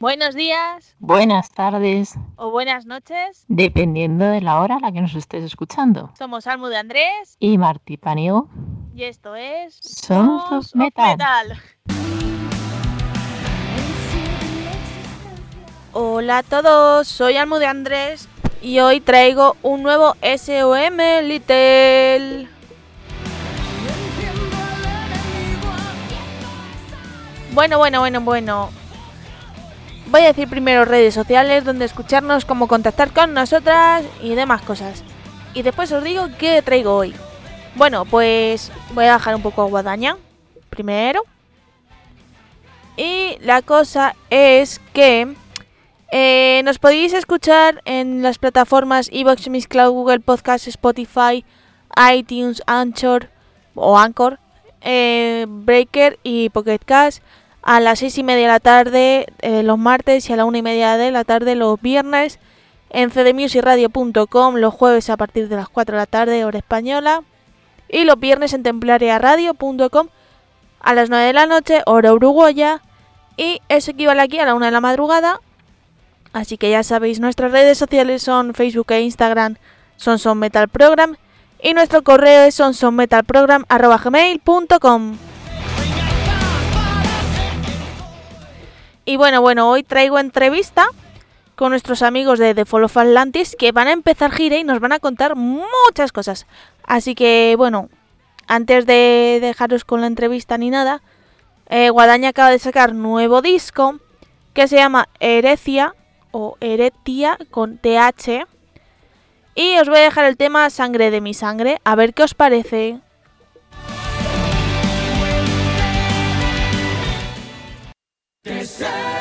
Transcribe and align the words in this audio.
Buenos 0.00 0.36
días. 0.36 0.94
Buenas 1.00 1.50
tardes. 1.50 2.14
O 2.36 2.52
buenas 2.52 2.86
noches. 2.86 3.44
Dependiendo 3.48 4.26
de 4.26 4.40
la 4.40 4.60
hora 4.60 4.76
a 4.76 4.78
la 4.78 4.92
que 4.92 5.00
nos 5.00 5.16
estés 5.16 5.42
escuchando. 5.42 6.12
Somos 6.16 6.46
Almu 6.46 6.68
de 6.68 6.76
Andrés. 6.76 7.36
Y 7.40 7.58
Martí 7.58 7.96
Paniego. 7.96 8.48
Y 8.94 9.02
esto 9.02 9.34
es. 9.34 9.74
Sons 9.74 10.44
of 10.52 10.72
Metal. 10.76 11.18
metal. 11.18 11.60
Hola 15.92 16.38
a 16.38 16.42
todos, 16.44 17.08
soy 17.08 17.36
Almu 17.36 17.56
de 17.56 17.66
Andrés 17.66 18.28
y 18.62 18.78
hoy 18.78 19.00
traigo 19.00 19.56
un 19.64 19.82
nuevo 19.82 20.14
SOM 20.22 20.98
Little. 21.24 22.48
Bueno, 27.52 27.78
bueno, 27.78 27.98
bueno, 27.98 28.20
bueno. 28.20 28.70
Voy 30.10 30.22
a 30.22 30.28
decir 30.28 30.48
primero 30.48 30.86
redes 30.86 31.12
sociales 31.12 31.64
donde 31.64 31.84
escucharnos, 31.84 32.46
cómo 32.46 32.66
contactar 32.66 33.12
con 33.12 33.34
nosotras 33.34 34.04
y 34.22 34.34
demás 34.34 34.62
cosas. 34.62 35.04
Y 35.52 35.60
después 35.60 35.92
os 35.92 36.02
digo 36.02 36.28
qué 36.38 36.62
traigo 36.62 36.94
hoy. 36.94 37.14
Bueno, 37.74 38.06
pues 38.06 38.72
voy 38.94 39.04
a 39.04 39.12
bajar 39.12 39.34
un 39.34 39.42
poco 39.42 39.60
a 39.60 39.66
Guadaña 39.66 40.16
primero. 40.70 41.24
Y 42.96 43.36
la 43.42 43.60
cosa 43.60 44.16
es 44.30 44.80
que 44.94 45.34
eh, 46.10 46.62
nos 46.64 46.78
podéis 46.78 47.12
escuchar 47.12 47.82
en 47.84 48.22
las 48.22 48.38
plataformas 48.38 49.10
Evox, 49.12 49.50
Miss 49.50 49.68
Cloud, 49.68 49.92
Google 49.92 50.20
Podcast, 50.20 50.68
Spotify, 50.68 51.44
iTunes, 52.14 52.62
Anchor 52.66 53.28
o 53.74 53.98
Anchor, 53.98 54.38
eh, 54.80 55.44
Breaker 55.46 56.18
y 56.22 56.48
Pocket 56.48 56.80
Cast 56.86 57.22
a 57.68 57.80
las 57.80 57.98
seis 57.98 58.16
y 58.16 58.22
media 58.22 58.46
de 58.46 58.52
la 58.52 58.60
tarde 58.60 59.26
eh, 59.42 59.62
los 59.62 59.76
martes 59.76 60.30
y 60.30 60.32
a 60.32 60.36
la 60.36 60.46
una 60.46 60.56
y 60.56 60.62
media 60.62 60.96
de 60.96 61.10
la 61.10 61.24
tarde 61.24 61.54
los 61.54 61.78
viernes 61.78 62.38
en 62.88 63.10
cdmusicradio.com 63.10 64.54
los 64.54 64.72
jueves 64.72 65.10
a 65.10 65.18
partir 65.18 65.50
de 65.50 65.56
las 65.56 65.68
4 65.68 65.94
de 65.94 66.00
la 66.00 66.06
tarde 66.06 66.46
hora 66.46 66.56
española 66.56 67.24
y 67.90 68.04
los 68.04 68.18
viernes 68.18 68.54
en 68.54 68.62
templariaradio.com 68.62 70.08
a 70.80 70.94
las 70.94 71.10
9 71.10 71.26
de 71.26 71.32
la 71.34 71.44
noche 71.44 71.82
hora 71.84 72.14
uruguaya 72.14 72.80
y 73.36 73.60
eso 73.68 73.90
equivale 73.90 74.22
aquí 74.22 74.38
a 74.38 74.46
la 74.46 74.54
una 74.54 74.64
de 74.66 74.72
la 74.72 74.80
madrugada. 74.80 75.42
Así 76.32 76.56
que 76.56 76.70
ya 76.70 76.82
sabéis 76.82 77.20
nuestras 77.20 77.52
redes 77.52 77.76
sociales 77.76 78.22
son 78.22 78.54
Facebook 78.54 78.92
e 78.92 79.02
Instagram 79.02 79.56
son 79.96 80.18
son 80.18 80.38
metal 80.38 80.68
program 80.68 81.16
y 81.62 81.74
nuestro 81.74 82.02
correo 82.02 82.44
es 82.44 82.54
sonsonmetalprogram.com 82.54 85.27
Y 89.08 89.16
bueno, 89.16 89.40
bueno, 89.40 89.70
hoy 89.70 89.84
traigo 89.84 90.18
entrevista 90.18 90.86
con 91.56 91.70
nuestros 91.70 92.02
amigos 92.02 92.38
de 92.38 92.54
The 92.54 92.66
Fall 92.66 92.84
of 92.84 92.98
Atlantis 92.98 93.56
que 93.58 93.72
van 93.72 93.88
a 93.88 93.92
empezar 93.92 94.30
gira 94.30 94.58
y 94.58 94.64
nos 94.64 94.80
van 94.80 94.92
a 94.92 94.98
contar 94.98 95.34
muchas 95.34 96.12
cosas. 96.12 96.46
Así 96.84 97.14
que 97.14 97.54
bueno, 97.56 97.88
antes 98.48 98.84
de 98.84 99.38
dejaros 99.40 99.86
con 99.86 100.02
la 100.02 100.08
entrevista 100.08 100.58
ni 100.58 100.68
nada, 100.68 101.00
eh, 101.70 101.88
Guadaña 101.88 102.28
acaba 102.28 102.50
de 102.50 102.58
sacar 102.58 102.94
nuevo 102.94 103.40
disco 103.40 103.98
que 104.52 104.68
se 104.68 104.76
llama 104.76 105.08
Herecia 105.20 105.94
o 106.30 106.58
Heretia 106.60 107.38
con 107.50 107.78
TH. 107.78 108.46
Y 109.54 109.78
os 109.78 109.88
voy 109.88 110.00
a 110.00 110.02
dejar 110.02 110.26
el 110.26 110.36
tema 110.36 110.68
Sangre 110.68 111.10
de 111.10 111.22
mi 111.22 111.32
sangre, 111.32 111.80
a 111.82 111.94
ver 111.94 112.12
qué 112.12 112.24
os 112.24 112.34
parece. 112.34 113.00
Te 118.48 119.17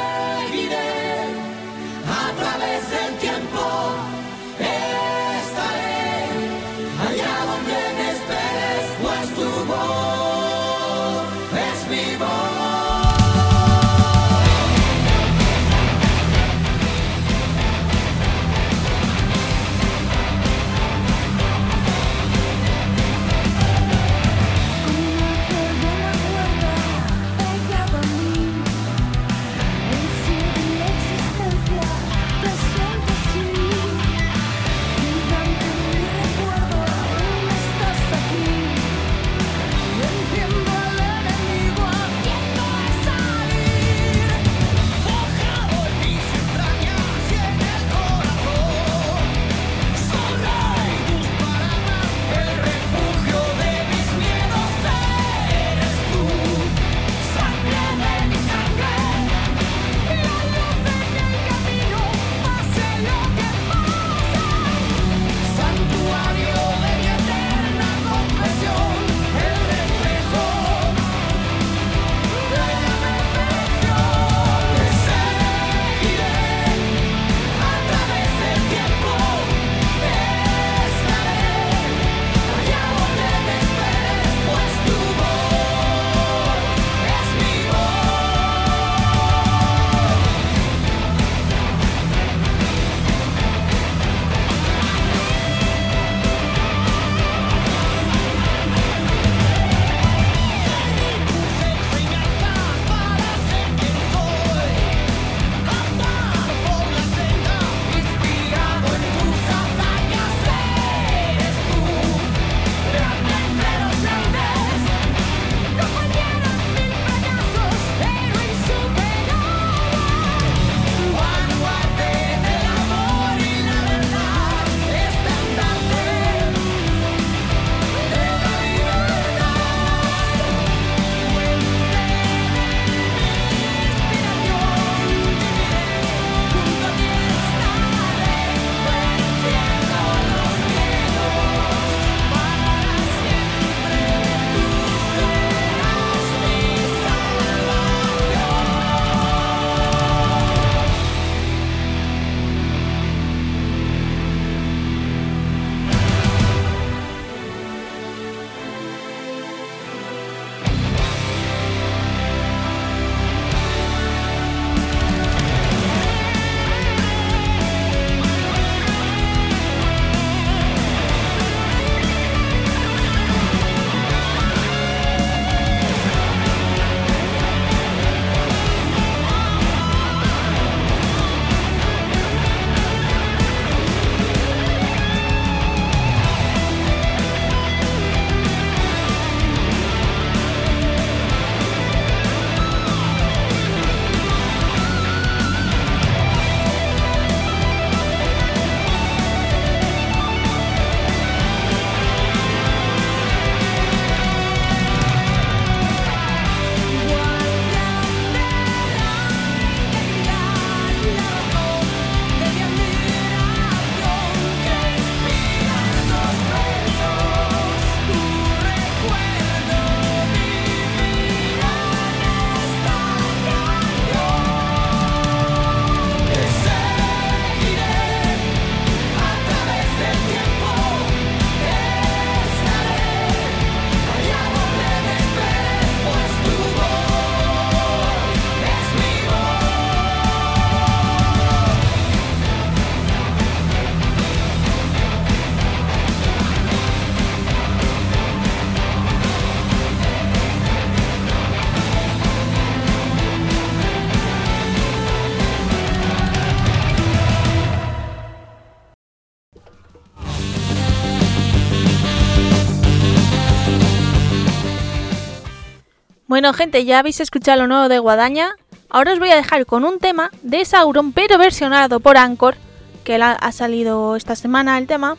Bueno, 266.38 266.54
gente, 266.54 266.86
ya 266.86 267.00
habéis 267.00 267.20
escuchado 267.20 267.62
lo 267.62 267.68
nuevo 267.68 267.90
de 267.90 267.98
Guadaña. 267.98 268.52
Ahora 268.92 269.14
os 269.14 269.18
voy 269.18 269.32
a 269.32 269.36
dejar 269.36 269.66
con 269.66 269.84
un 269.84 269.98
tema 269.98 270.30
de 270.44 270.64
Sauron, 270.66 271.12
pero 271.12 271.40
versionado 271.40 272.00
por 272.00 272.16
Anchor, 272.16 272.58
que 273.04 273.16
ha 273.16 273.52
salido 273.52 274.16
esta 274.16 274.36
semana 274.36 274.78
el 274.78 274.86
tema. 274.86 275.18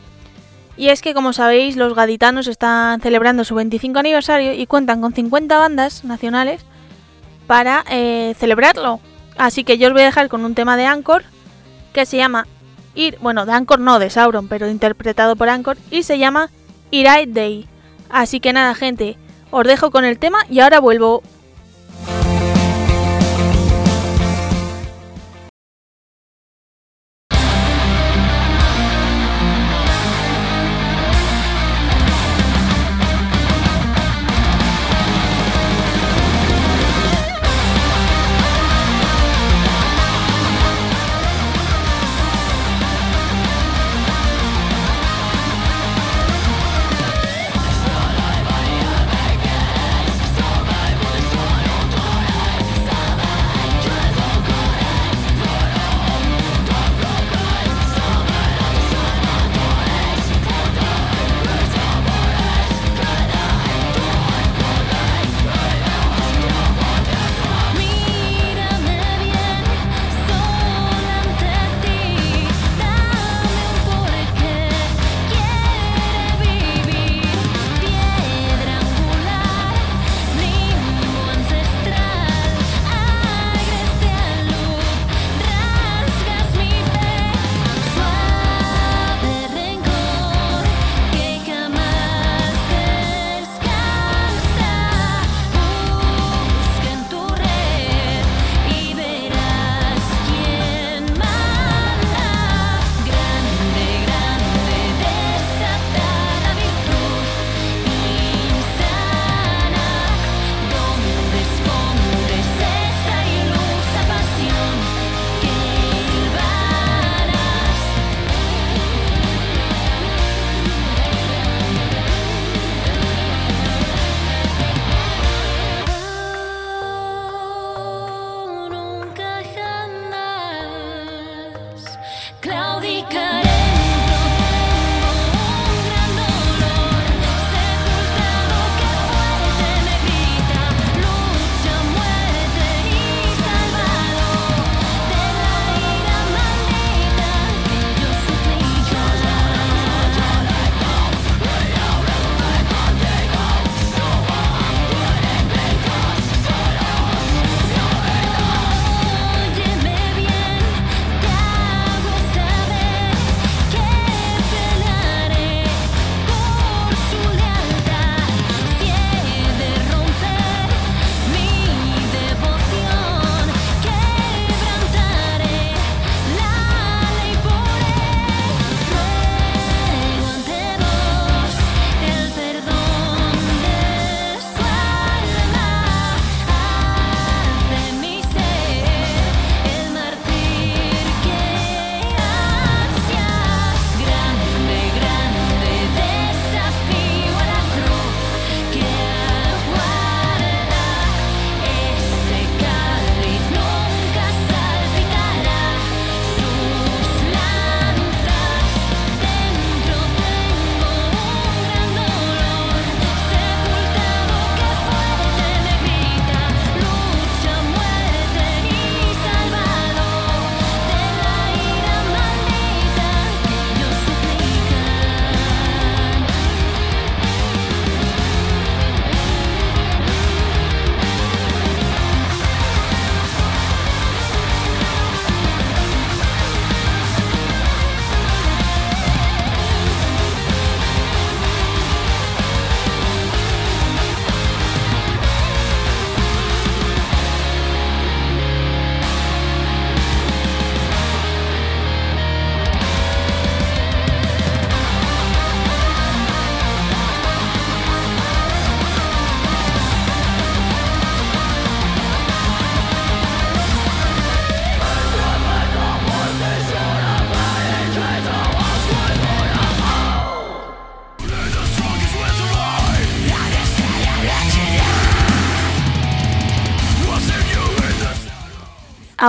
Y 0.77 0.87
es 0.87 1.01
que, 1.01 1.13
como 1.13 1.33
sabéis, 1.33 1.75
los 1.75 1.93
gaditanos 1.93 2.47
están 2.47 3.01
celebrando 3.01 3.43
su 3.43 3.53
25 3.53 3.99
aniversario 3.99 4.53
y 4.53 4.65
cuentan 4.65 5.01
con 5.01 5.13
50 5.13 5.57
bandas 5.57 6.05
nacionales 6.05 6.61
para 7.47 7.83
eh, 7.89 8.33
celebrarlo. 8.39 9.01
Así 9.37 9.65
que 9.65 9.77
yo 9.77 9.87
os 9.87 9.93
voy 9.93 10.03
a 10.03 10.05
dejar 10.05 10.29
con 10.29 10.45
un 10.45 10.55
tema 10.55 10.77
de 10.77 10.85
Anchor 10.85 11.25
que 11.91 12.05
se 12.05 12.15
llama 12.15 12.47
Ir, 12.95 13.17
bueno, 13.19 13.45
de 13.45 13.51
Anchor 13.51 13.81
no, 13.81 13.99
de 13.99 14.09
Sauron, 14.09 14.47
pero 14.47 14.69
interpretado 14.69 15.35
por 15.35 15.49
Anchor 15.49 15.75
y 15.91 16.03
se 16.03 16.17
llama 16.17 16.49
Irai 16.91 17.25
Day. 17.25 17.67
Así 18.09 18.39
que 18.39 18.53
nada, 18.53 18.73
gente, 18.73 19.17
os 19.51 19.63
dejo 19.65 19.91
con 19.91 20.05
el 20.05 20.17
tema 20.17 20.39
y 20.49 20.59
ahora 20.59 20.79
vuelvo. 20.79 21.23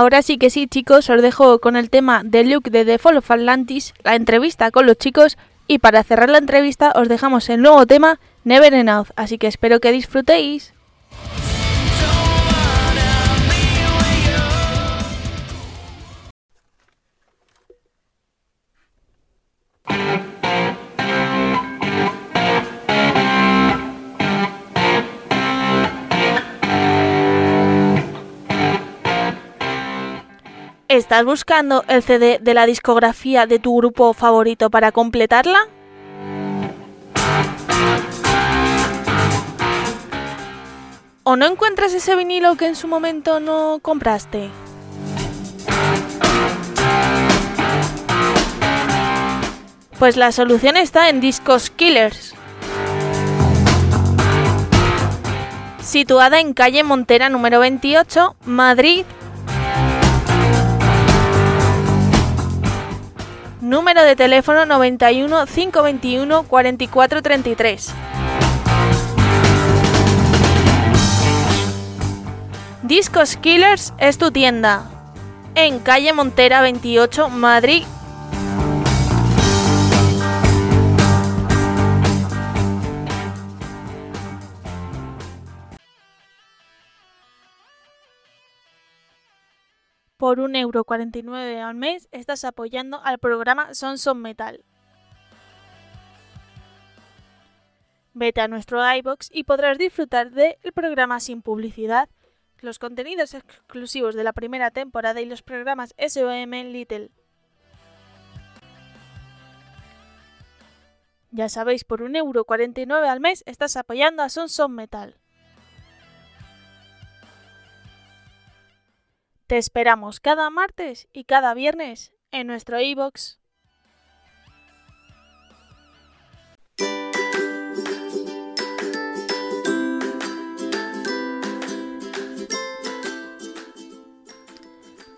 Ahora 0.01 0.23
sí 0.23 0.39
que 0.39 0.49
sí, 0.49 0.65
chicos, 0.65 1.11
os 1.11 1.21
dejo 1.21 1.59
con 1.59 1.75
el 1.75 1.91
tema 1.91 2.23
de 2.25 2.43
Luke 2.43 2.71
de 2.71 2.85
The 2.85 2.97
Fall 2.97 3.17
of 3.17 3.29
Atlantis, 3.29 3.93
la 4.03 4.15
entrevista 4.15 4.71
con 4.71 4.87
los 4.87 4.97
chicos 4.97 5.37
y 5.67 5.77
para 5.77 6.03
cerrar 6.03 6.27
la 6.31 6.39
entrevista 6.39 6.91
os 6.95 7.07
dejamos 7.07 7.47
el 7.49 7.61
nuevo 7.61 7.85
tema 7.85 8.19
Never 8.43 8.73
Enough, 8.73 9.09
así 9.15 9.37
que 9.37 9.45
espero 9.45 9.79
que 9.79 9.91
disfrutéis. 9.91 10.73
¿Estás 30.91 31.23
buscando 31.23 31.85
el 31.87 32.03
CD 32.03 32.39
de 32.41 32.53
la 32.53 32.65
discografía 32.65 33.45
de 33.45 33.59
tu 33.59 33.77
grupo 33.77 34.11
favorito 34.11 34.69
para 34.69 34.91
completarla? 34.91 35.69
¿O 41.23 41.37
no 41.37 41.45
encuentras 41.45 41.93
ese 41.93 42.17
vinilo 42.17 42.57
que 42.57 42.67
en 42.67 42.75
su 42.75 42.89
momento 42.89 43.39
no 43.39 43.79
compraste? 43.81 44.49
Pues 49.97 50.17
la 50.17 50.33
solución 50.33 50.75
está 50.75 51.07
en 51.07 51.21
Discos 51.21 51.69
Killers. 51.69 52.35
Situada 55.79 56.41
en 56.41 56.53
calle 56.53 56.83
Montera 56.83 57.29
número 57.29 57.61
28, 57.61 58.35
Madrid. 58.43 59.05
Número 63.71 64.03
de 64.03 64.17
teléfono 64.17 64.65
91 64.65 65.45
521 65.45 66.43
4433. 66.43 67.93
Discos 72.83 73.37
Killers 73.37 73.93
es 73.97 74.17
tu 74.17 74.29
tienda. 74.29 74.89
En 75.55 75.79
calle 75.79 76.11
Montera 76.11 76.61
28, 76.61 77.29
Madrid. 77.29 77.85
Por 90.21 90.37
1,49€ 90.37 91.63
al 91.63 91.73
mes 91.73 92.07
estás 92.11 92.43
apoyando 92.43 93.01
al 93.03 93.17
programa 93.17 93.73
Sons 93.73 94.05
of 94.05 94.15
Metal. 94.17 94.63
Vete 98.13 98.41
a 98.41 98.47
nuestro 98.47 98.83
iBox 98.97 99.29
y 99.31 99.45
podrás 99.45 99.79
disfrutar 99.79 100.29
del 100.29 100.57
programa 100.75 101.19
sin 101.19 101.41
publicidad, 101.41 102.07
los 102.59 102.77
contenidos 102.77 103.33
exclusivos 103.33 104.13
de 104.13 104.23
la 104.23 104.31
primera 104.31 104.69
temporada 104.69 105.21
y 105.21 105.25
los 105.25 105.41
programas 105.41 105.95
SOM 105.97 106.51
Little. 106.51 107.09
Ya 111.31 111.49
sabéis, 111.49 111.83
por 111.83 112.01
1,49€ 112.01 113.07
al 113.07 113.21
mes 113.21 113.41
estás 113.47 113.75
apoyando 113.75 114.21
a 114.21 114.29
Sons 114.29 114.59
of 114.59 114.69
Metal. 114.69 115.17
Te 119.51 119.57
esperamos 119.57 120.21
cada 120.21 120.49
martes 120.49 121.09
y 121.11 121.25
cada 121.25 121.53
viernes 121.53 122.13
en 122.31 122.47
nuestro 122.47 122.79
iBox. 122.79 123.37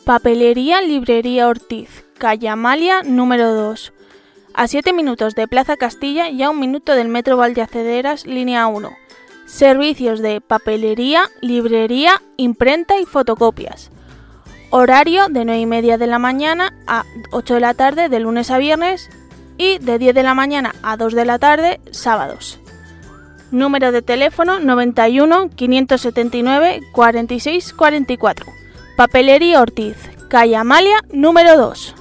Papelería 0.04 0.82
Librería 0.82 1.48
Ortiz, 1.48 2.04
calle 2.18 2.50
Amalia 2.50 3.04
número 3.04 3.54
2. 3.54 3.94
A 4.56 4.68
7 4.68 4.94
minutos 4.94 5.36
de 5.36 5.48
Plaza 5.48 5.78
Castilla 5.78 6.30
y 6.30 6.42
a 6.42 6.50
un 6.50 6.60
minuto 6.60 6.96
del 6.96 7.08
Metro 7.08 7.38
Valdeacederas, 7.38 8.26
línea 8.26 8.66
1. 8.66 8.98
Servicios 9.46 10.24
de 10.24 10.42
papelería, 10.42 11.30
librería, 11.42 12.20
imprenta 12.38 12.98
y 13.00 13.06
fotocopias. 13.06 13.93
Horario 14.76 15.28
de 15.30 15.46
9 15.46 15.60
y 15.60 15.66
media 15.68 16.00
de 16.00 16.08
la 16.08 16.18
mañana 16.18 16.74
a 16.88 17.06
8 17.30 17.54
de 17.54 17.60
la 17.60 17.76
tarde 17.76 18.10
de 18.10 18.20
lunes 18.20 18.50
a 18.50 18.58
viernes 18.58 19.08
y 19.56 19.78
de 19.78 20.00
10 20.00 20.16
de 20.16 20.24
la 20.24 20.34
mañana 20.34 20.74
a 20.82 20.98
2 20.98 21.14
de 21.14 21.26
la 21.26 21.38
tarde 21.38 21.80
sábados. 21.92 22.60
Número 23.52 23.92
de 23.92 24.02
teléfono 24.02 24.60
91 24.60 25.50
579 25.50 26.82
46 26.92 27.72
44. 27.72 28.48
Papelería 28.98 29.62
Ortiz, 29.62 29.96
calle 30.28 30.56
Amalia 30.56 31.04
número 31.12 31.56
2. 31.56 31.94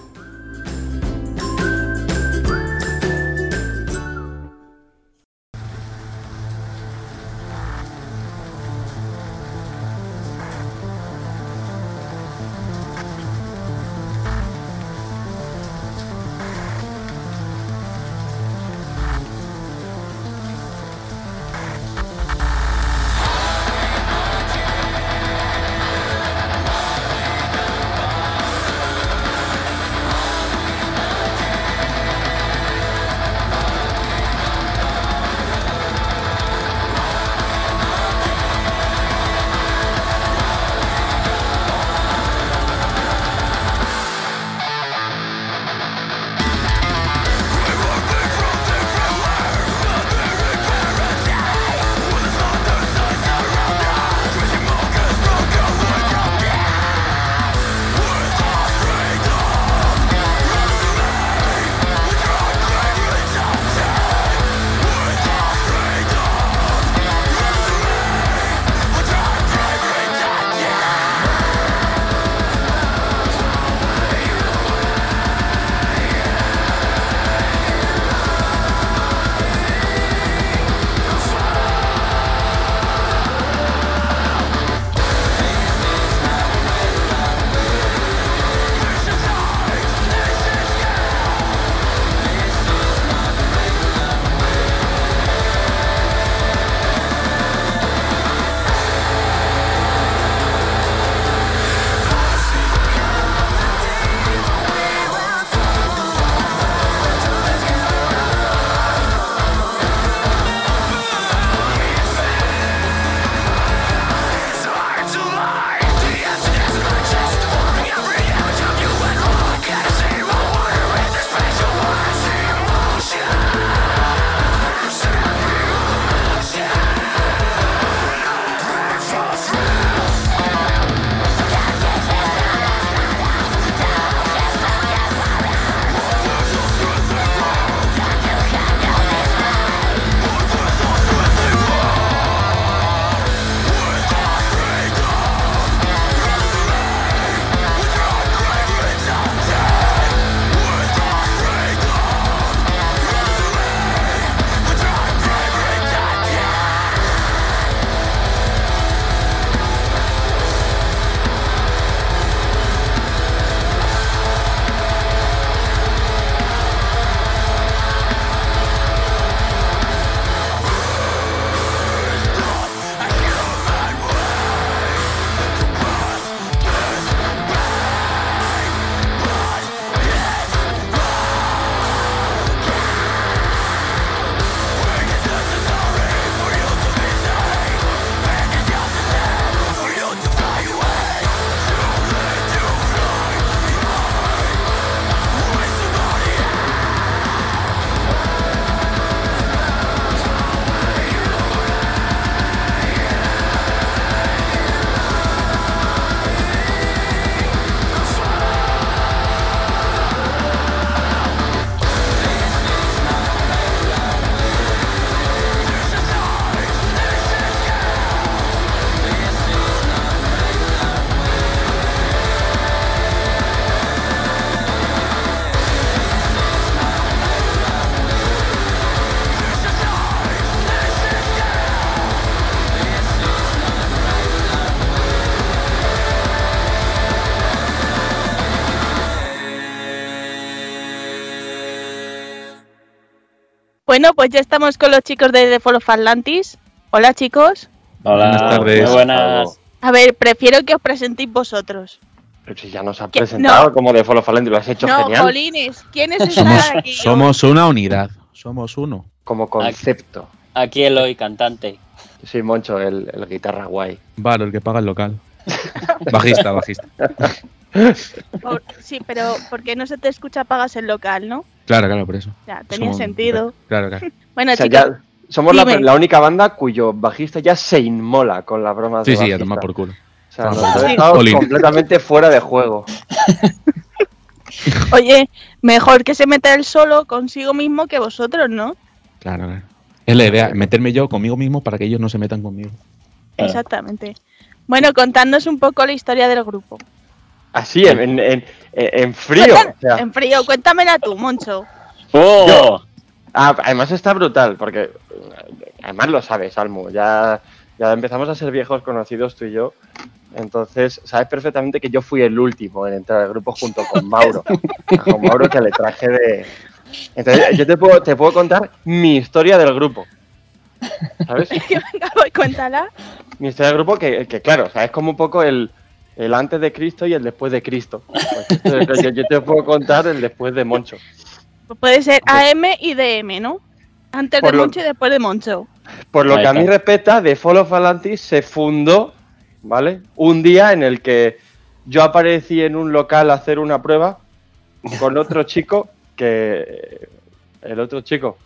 Bueno, 243.93 244.15
pues 244.15 244.31
ya 244.31 244.41
estamos 244.41 244.79
con 244.79 244.91
los 244.91 245.03
chicos 245.03 245.31
de 245.33 245.49
The 245.51 245.61
Fall 245.61 245.75
of 245.77 245.87
Atlantis. 245.87 246.57
Hola 246.93 247.13
chicos. 247.13 247.69
Hola, 248.05 248.25
Buenas 248.31 248.41
tardes. 248.41 248.85
muy 248.85 248.93
buenas. 248.95 249.59
A 249.83 249.93
ver, 249.93 250.15
prefiero 250.15 250.65
que 250.65 250.75
os 250.75 250.81
presentéis 250.81 251.31
vosotros. 251.31 251.99
Pero 252.47 252.57
si 252.59 252.71
ya 252.71 252.83
nos 252.83 253.03
has 253.03 253.11
¿Qué? 253.11 253.19
presentado 253.19 253.67
No. 253.67 253.73
como 253.75 253.93
de 253.93 254.03
Follow 254.03 254.23
Fallen 254.23 254.47
y 254.47 254.49
lo 254.49 254.57
has 254.57 254.67
hecho 254.67 254.87
no, 254.87 255.03
genial. 255.03 255.21
Jolines, 255.25 255.85
¿quiénes 255.93 256.23
están 256.23 256.47
Ah, 256.47 256.73
aquí? 256.79 256.95
Somos 256.95 257.43
una 257.43 257.67
unidad. 257.67 258.09
Somos 258.33 258.79
uno. 258.79 259.05
Como 259.25 259.51
concepto. 259.51 260.27
Aquí 260.55 260.85
Eloy, 260.85 261.15
cantante. 261.15 261.79
Yo 262.23 262.27
soy 262.27 262.43
Moncho, 262.43 262.81
el, 262.81 263.11
el 263.13 263.27
guitarra 263.29 263.67
guay. 263.67 263.99
Vale, 264.17 264.45
el 264.45 264.53
que 264.53 264.63
paga 264.63 264.79
el 264.79 264.87
local. 264.87 265.21
bajista, 266.11 266.51
bajista. 266.53 266.87
Por- 268.41 268.63
sí, 268.81 269.01
pero 269.07 269.35
¿por 269.51 269.63
qué 269.63 269.77
no 269.77 269.87
se 269.87 269.99
te 269.99 270.09
escucha 270.09 270.45
pagas 270.45 270.77
el 270.77 270.87
local, 270.87 271.29
no? 271.29 271.45
Claro, 271.67 271.87
claro, 271.87 272.07
por 272.07 272.17
eso. 272.17 272.31
Ya, 272.47 272.63
tenía 272.67 272.87
Somos- 272.89 272.97
sentido. 272.99 273.55
Claro, 273.69 273.89
claro. 273.89 274.07
Bueno, 274.35 274.53
O 274.53 274.57
sea, 274.57 274.65
chicos, 274.67 274.81
ya 274.81 275.01
somos 275.29 275.55
la, 275.55 275.95
única 275.95 276.19
banda 276.19 276.49
cuyo 276.51 276.93
bajista 276.95 277.39
ya 277.41 277.55
se 277.55 277.81
inmola 277.81 278.43
con 278.43 278.65
las 278.65 278.75
bromas 278.75 279.05
Sí, 279.05 279.11
de 279.13 279.17
sí, 279.19 279.23
a 279.23 279.27
bajista. 279.27 279.39
tomar 279.41 279.61
por 279.61 279.75
culo. 279.75 279.93
O 279.93 280.33
sea, 280.35 280.47
nos 280.47 281.25
Sí. 281.25 281.33
completamente 281.33 281.99
fuera 281.99 282.31
de 282.31 282.41
juego. 282.41 282.87
oye, 284.93 285.29
mejor 285.61 286.05
que 286.05 286.15
se 286.15 286.27
meta 286.27 286.55
él 286.55 286.65
solo 286.65 287.05
consigo 287.07 287.55
mismo 287.55 287.87
que 287.87 287.99
vosotros, 287.99 288.49
¿no? 288.49 288.77
Claro, 289.19 289.47
claro. 289.47 289.63
Es 290.07 290.17
la 290.17 290.27
idea, 290.27 290.51
meterme 290.55 290.93
yo 290.93 291.09
conmigo 291.09 291.37
mismo 291.37 291.63
para 291.63 291.79
que 291.79 291.85
ellos 291.85 292.01
no 292.01 292.09
se 292.09 292.19
metan 292.19 292.43
conmigo. 292.43 292.71
Claro. 293.37 293.51
Exactamente. 293.51 294.15
Bueno, 294.67 294.93
contadnos 294.93 295.47
un 295.47 295.59
poco 295.59 295.87
la 295.87 295.93
historia 295.93 296.29
del 296.29 296.43
grupo. 296.45 296.79
Así, 297.53 297.87
en, 297.87 298.01
en, 298.01 298.19
en- 298.19 298.45
en 298.73 299.15
frío. 299.15 299.55
Cuéntan- 299.55 299.75
o 299.77 299.81
sea. 299.81 299.97
En 299.99 300.13
frío, 300.13 300.45
cuéntamela 300.45 300.99
tú, 300.99 301.17
Moncho. 301.17 301.65
¡Oh! 302.13 302.47
Yo. 302.49 302.83
Ah, 303.35 303.55
además 303.65 303.91
está 303.91 304.13
brutal, 304.13 304.57
porque 304.57 304.91
además 305.83 306.09
lo 306.09 306.23
sabes, 306.23 306.57
Almu. 306.59 306.91
Ya, 306.91 307.41
ya 307.79 307.93
empezamos 307.93 308.29
a 308.29 308.35
ser 308.35 308.51
viejos 308.51 308.83
conocidos 308.83 309.37
tú 309.37 309.47
y 309.47 309.53
yo. 309.53 309.73
Entonces, 310.35 311.01
sabes 311.05 311.29
perfectamente 311.29 311.81
que 311.81 311.91
yo 311.91 312.01
fui 312.01 312.23
el 312.23 312.39
último 312.39 312.87
en 312.87 312.95
entrar 312.95 313.23
al 313.23 313.29
grupo 313.29 313.53
junto 313.53 313.83
con 313.85 314.09
Mauro. 314.09 314.43
con 315.05 315.21
Mauro 315.23 315.49
que 315.49 315.61
le 315.61 315.71
traje 315.71 316.09
de. 316.09 316.47
Entonces, 317.15 317.57
yo 317.57 317.67
te 317.67 317.77
puedo, 317.77 318.03
te 318.03 318.17
puedo 318.17 318.33
contar 318.33 318.71
mi 318.85 319.17
historia 319.17 319.57
del 319.59 319.75
grupo. 319.75 320.07
¿Sabes? 321.27 321.49
Venga, 321.93 322.11
voy, 322.17 322.31
cuéntala. 322.31 322.89
Mi 323.39 323.49
historia 323.49 323.69
del 323.69 323.77
grupo, 323.79 323.99
que, 323.99 324.27
que 324.27 324.41
claro, 324.43 324.65
o 324.67 324.71
sea, 324.71 324.85
es 324.85 324.91
como 324.91 325.11
un 325.11 325.17
poco 325.17 325.43
el, 325.43 325.71
el 326.17 326.35
antes 326.35 326.61
de 326.61 326.73
Cristo 326.73 327.07
y 327.07 327.15
el 327.15 327.23
después 327.23 327.53
de 327.53 327.63
Cristo. 327.63 328.03
Pues 328.63 329.03
yo, 329.03 329.11
yo 329.11 329.25
te 329.27 329.41
puedo 329.41 329.65
contar 329.65 330.07
el 330.07 330.21
después 330.21 330.55
de 330.55 330.65
Moncho. 330.65 330.97
Puede 331.81 332.03
ser 332.03 332.21
AM 332.27 332.65
y 332.81 332.95
DM, 332.95 333.41
¿no? 333.41 333.61
Antes 334.13 334.41
Por 334.41 334.51
de 334.51 334.57
lo- 334.59 334.63
Moncho 334.65 334.81
y 334.81 334.83
después 334.83 335.11
de 335.11 335.19
Moncho. 335.19 335.67
Por 336.11 336.27
lo 336.27 336.37
que 336.37 336.47
a 336.47 336.53
mí 336.53 336.67
respecta, 336.67 337.23
The 337.23 337.35
Fall 337.35 337.57
of 337.57 337.73
Atlantis 337.73 338.21
se 338.21 338.43
fundó, 338.43 339.15
¿vale? 339.63 340.01
Un 340.17 340.43
día 340.43 340.73
en 340.73 340.83
el 340.83 341.01
que 341.01 341.39
yo 341.87 342.03
aparecí 342.03 342.63
en 342.63 342.77
un 342.77 342.93
local 342.93 343.31
a 343.31 343.35
hacer 343.35 343.59
una 343.59 343.81
prueba 343.83 344.19
con 345.01 345.17
otro 345.17 345.43
chico 345.45 345.89
que 346.15 347.09
el 347.63 347.81
otro 347.81 348.03
chico 348.03 348.37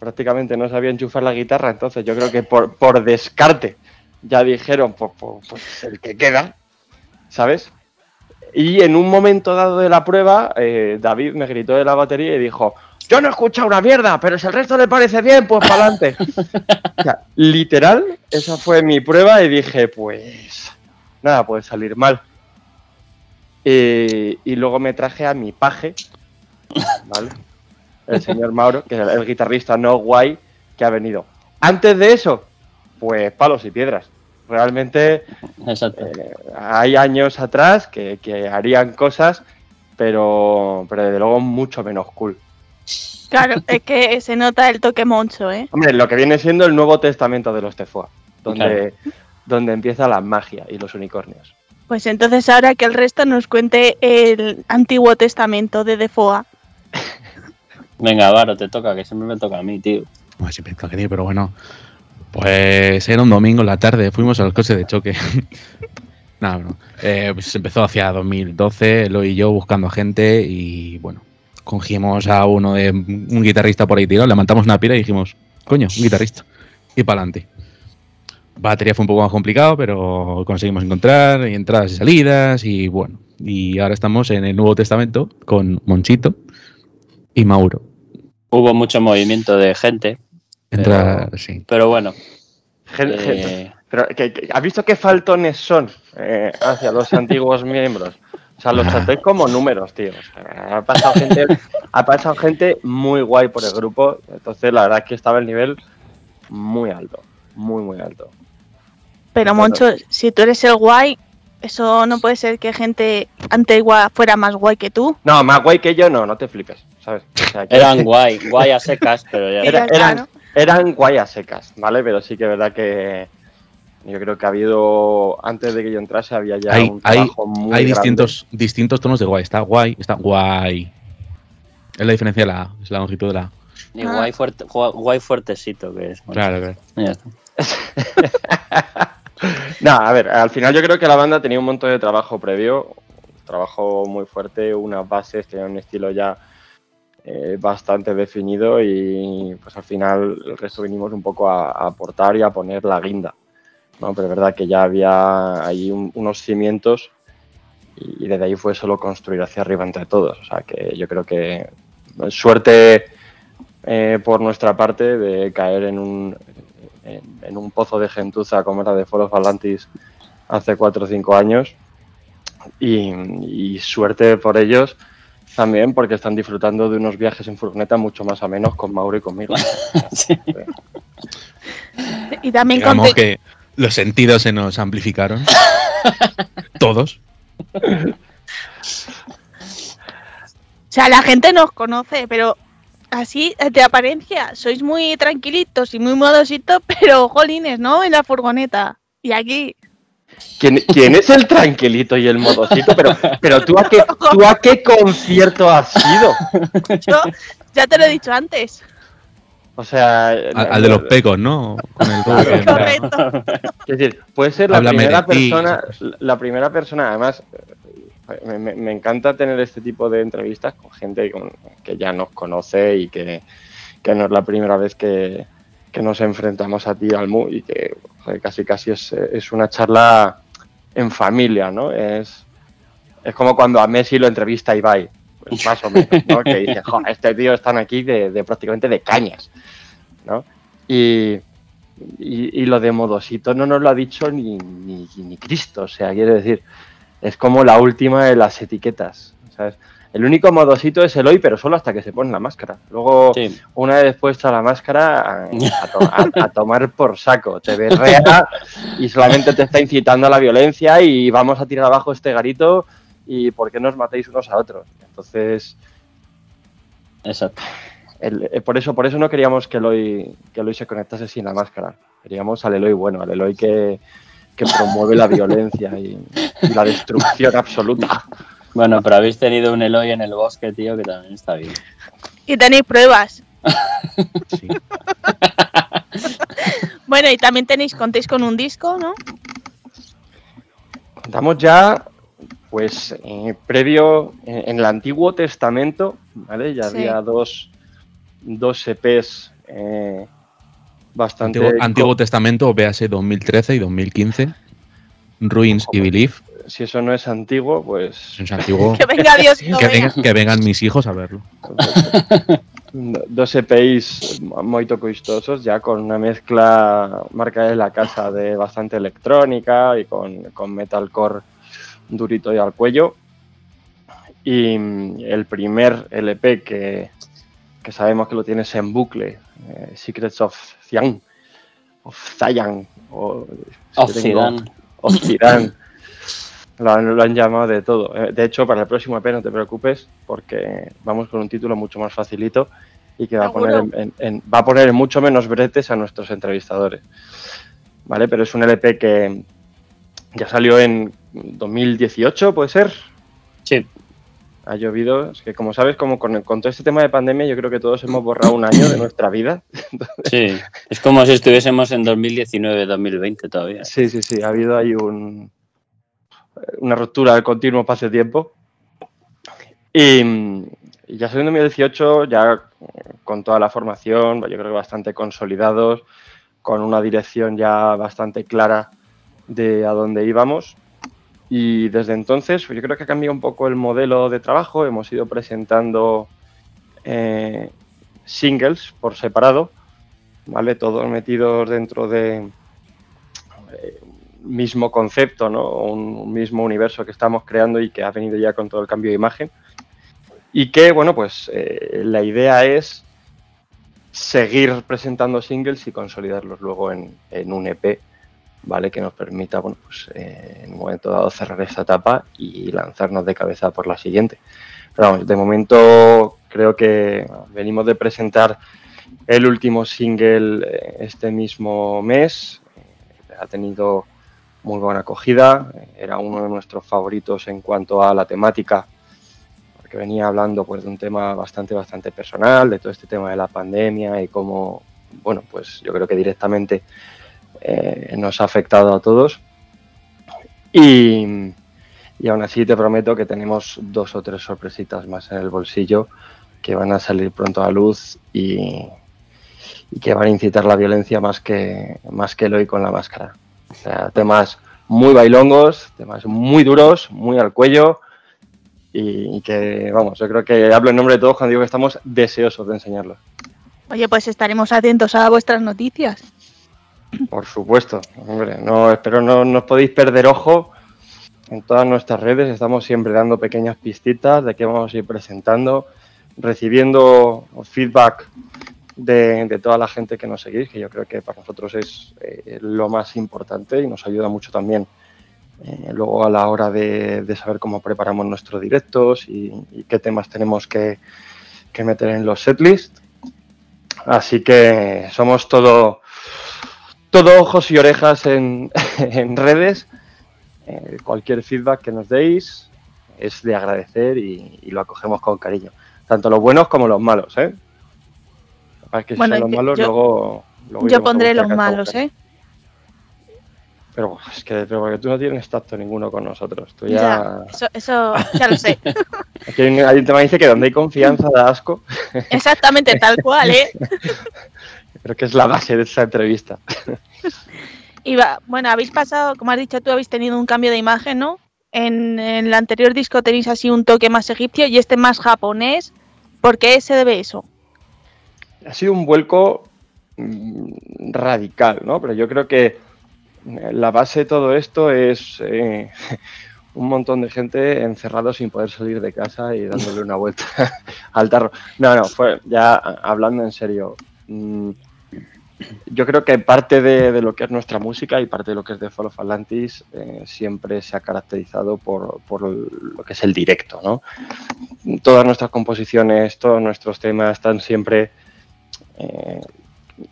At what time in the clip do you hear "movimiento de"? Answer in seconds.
89.00-89.76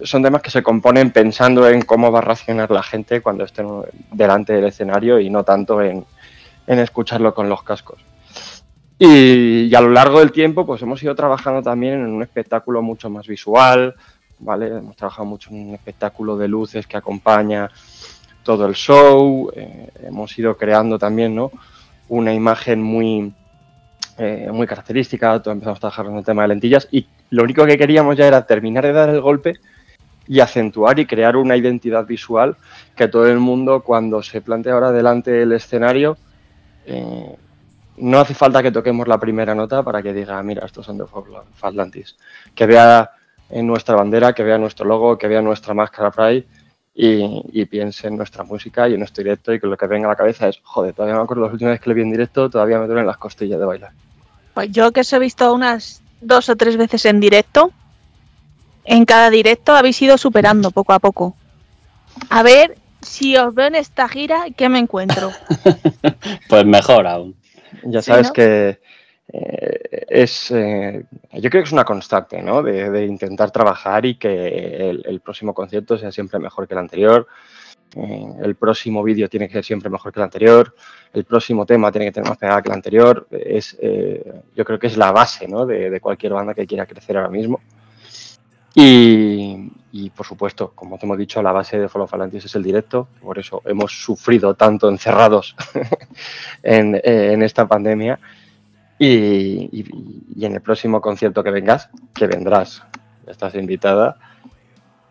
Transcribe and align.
son 0.02 0.22
temas 0.22 0.42
que 0.42 0.50
se 0.50 0.62
componen 0.62 1.10
pensando 1.10 1.68
en 1.68 1.82
cómo 1.82 2.12
va 2.12 2.20
a 2.20 2.22
reaccionar 2.22 2.70
la 2.70 2.82
gente 2.82 3.20
cuando 3.20 3.44
estén 3.44 3.66
delante 4.12 4.52
del 4.52 4.66
escenario 4.66 5.18
y 5.18 5.28
no 5.28 5.44
tanto 5.44 5.82
en, 5.82 6.04
en 6.66 6.78
escucharlo 6.78 7.34
con 7.34 7.48
los 7.48 7.62
cascos. 7.62 8.00
Y, 8.98 9.64
y 9.64 9.74
a 9.74 9.80
lo 9.80 9.90
largo 9.90 10.20
del 10.20 10.30
tiempo, 10.30 10.64
pues 10.64 10.80
hemos 10.82 11.02
ido 11.02 11.14
trabajando 11.14 11.62
también 11.62 11.94
en 11.94 12.06
un 12.06 12.22
espectáculo 12.22 12.82
mucho 12.82 13.10
más 13.10 13.26
visual, 13.26 13.96
¿vale? 14.38 14.68
Hemos 14.68 14.96
trabajado 14.96 15.24
mucho 15.24 15.50
en 15.50 15.68
un 15.68 15.74
espectáculo 15.74 16.36
de 16.36 16.46
luces 16.46 16.86
que 16.86 16.96
acompaña 16.96 17.68
todo 18.44 18.66
el 18.66 18.74
show. 18.74 19.50
eh, 19.54 19.90
hemos 20.04 20.38
ido 20.38 20.56
creando 20.56 20.98
también, 20.98 21.34
¿no? 21.34 21.50
Una 22.08 22.32
imagen 22.32 22.80
muy, 22.80 23.32
eh, 24.18 24.48
muy 24.52 24.66
característica. 24.66 25.34
Empezamos 25.34 25.78
a 25.78 25.80
trabajar 25.80 26.06
en 26.06 26.16
el 26.16 26.24
tema 26.24 26.42
de 26.42 26.48
lentillas 26.48 26.88
y 26.90 27.06
lo 27.30 27.42
único 27.44 27.64
que 27.64 27.78
queríamos 27.78 28.16
ya 28.16 28.26
era 28.26 28.46
terminar 28.46 28.84
de 28.84 28.92
dar 28.92 29.08
el 29.08 29.20
golpe 29.20 29.58
y 30.26 30.40
acentuar 30.40 30.98
y 30.98 31.06
crear 31.06 31.36
una 31.36 31.56
identidad 31.56 32.06
visual 32.06 32.56
que 32.94 33.08
todo 33.08 33.26
el 33.26 33.38
mundo 33.38 33.82
cuando 33.82 34.22
se 34.22 34.40
plantea 34.40 34.74
ahora 34.74 34.92
delante 34.92 35.42
el 35.42 35.52
escenario 35.52 36.16
eh, 36.86 37.36
no 37.96 38.18
hace 38.18 38.34
falta 38.34 38.62
que 38.62 38.70
toquemos 38.70 39.08
la 39.08 39.18
primera 39.18 39.54
nota 39.54 39.82
para 39.82 40.02
que 40.02 40.12
diga 40.12 40.42
mira 40.42 40.64
estos 40.64 40.86
son 40.86 40.98
de 40.98 41.04
Atlantis 41.60 42.16
que 42.54 42.66
vea 42.66 43.10
en 43.50 43.66
nuestra 43.66 43.96
bandera 43.96 44.32
que 44.32 44.42
vea 44.42 44.58
nuestro 44.58 44.86
logo 44.86 45.18
que 45.18 45.28
vea 45.28 45.42
nuestra 45.42 45.74
máscara 45.74 46.10
Pride 46.10 46.46
y, 46.94 47.42
y 47.52 47.64
piense 47.66 48.08
en 48.08 48.16
nuestra 48.16 48.44
música 48.44 48.88
y 48.88 48.94
en 48.94 49.00
nuestro 49.00 49.22
directo 49.24 49.52
y 49.52 49.60
que 49.60 49.66
lo 49.66 49.76
que 49.76 49.86
venga 49.86 50.08
a 50.08 50.12
la 50.12 50.16
cabeza 50.16 50.48
es 50.48 50.60
joder 50.62 50.94
todavía 50.94 51.16
me 51.16 51.22
acuerdo 51.22 51.44
las 51.44 51.52
últimas 51.52 51.72
veces 51.72 51.84
que 51.84 51.90
lo 51.90 51.96
vi 51.96 52.02
en 52.02 52.10
directo 52.12 52.50
todavía 52.50 52.78
me 52.78 52.86
duelen 52.86 53.06
las 53.06 53.18
costillas 53.18 53.58
de 53.60 53.66
bailar 53.66 53.92
Pues 54.54 54.70
yo 54.70 54.92
que 54.92 55.00
os 55.00 55.12
he 55.12 55.18
visto 55.18 55.52
unas 55.52 56.02
dos 56.20 56.48
o 56.48 56.56
tres 56.56 56.76
veces 56.76 57.04
en 57.06 57.20
directo, 57.20 57.72
en 58.84 59.04
cada 59.04 59.30
directo 59.30 59.74
habéis 59.74 60.00
ido 60.02 60.18
superando 60.18 60.70
poco 60.70 60.92
a 60.92 60.98
poco. 61.00 61.36
A 62.30 62.42
ver 62.42 62.78
si 63.00 63.36
os 63.36 63.54
veo 63.54 63.66
en 63.66 63.74
esta 63.76 64.08
gira, 64.08 64.46
¿qué 64.56 64.68
me 64.68 64.78
encuentro? 64.78 65.38
Pues 66.48 66.64
mejor 66.66 67.06
aún. 67.06 67.36
Ya 67.84 68.02
Sí, 68.02 68.12
sabes 68.12 68.28
¿no? 68.28 68.32
que 68.32 68.80
eh, 69.28 70.04
es, 70.08 70.50
eh, 70.50 71.04
yo 71.32 71.50
creo 71.50 71.62
que 71.62 71.66
es 71.66 71.72
una 71.72 71.84
constante, 71.84 72.42
¿no? 72.42 72.62
De, 72.62 73.06
intentar 73.06 73.50
trabajar 73.50 74.04
y 74.04 74.16
que 74.16 74.90
el, 74.90 75.20
próximo 75.20 75.54
concierto 75.54 75.96
sea 75.96 76.12
siempre 76.12 76.38
mejor 76.38 76.66
que 76.66 76.74
el 76.74 76.80
anterior. 76.80 77.26
Eh, 77.94 78.26
el 78.42 78.54
próximo 78.56 79.02
vídeo 79.02 79.28
tiene 79.28 79.48
que 79.48 79.54
ser 79.54 79.64
siempre 79.64 79.90
mejor 79.90 80.12
que 80.12 80.20
el 80.20 80.24
anterior. 80.24 80.74
El 81.12 81.24
próximo 81.24 81.64
tema 81.66 81.90
tiene 81.92 82.06
que 82.06 82.12
tener 82.12 82.28
más 82.28 82.38
pegada 82.38 82.62
que 82.62 82.68
el 82.68 82.74
anterior. 82.74 83.26
Es, 83.30 83.78
yo 84.54 84.64
creo 84.64 84.78
que 84.78 84.88
es 84.88 84.96
la 84.96 85.12
base, 85.12 85.46
¿no? 85.48 85.66
De, 85.66 85.90
de 85.90 86.00
cualquier 86.00 86.32
banda 86.32 86.54
que 86.54 86.66
quiera 86.66 86.86
crecer 86.86 87.16
ahora 87.16 87.30
mismo. 87.30 87.60
Y, 88.74 89.70
y, 89.92 90.08
por 90.10 90.24
supuesto, 90.24 90.72
como 90.74 90.96
te 90.96 91.04
hemos 91.04 91.18
dicho, 91.18 91.42
la 91.42 91.52
base 91.52 91.78
de 91.78 91.88
Follow 91.88 92.08
Atlantis 92.10 92.46
es 92.46 92.54
el 92.54 92.62
directo. 92.62 93.08
Por 93.20 93.38
eso 93.38 93.60
hemos 93.66 93.92
sufrido 93.92 94.54
tanto 94.54 94.88
encerrados 94.88 95.54
en, 96.62 96.98
en 97.04 97.42
esta 97.42 97.68
pandemia. 97.68 98.18
Y, 98.98 99.06
y- 99.72 100.22
y 100.36 100.44
en 100.44 100.54
el 100.54 100.60
próximo 100.60 101.00
concierto 101.00 101.42
que 101.42 101.50
vengas, 101.50 101.88
que 102.14 102.26
vendrás, 102.26 102.82
estás 103.26 103.54
invitada, 103.54 104.16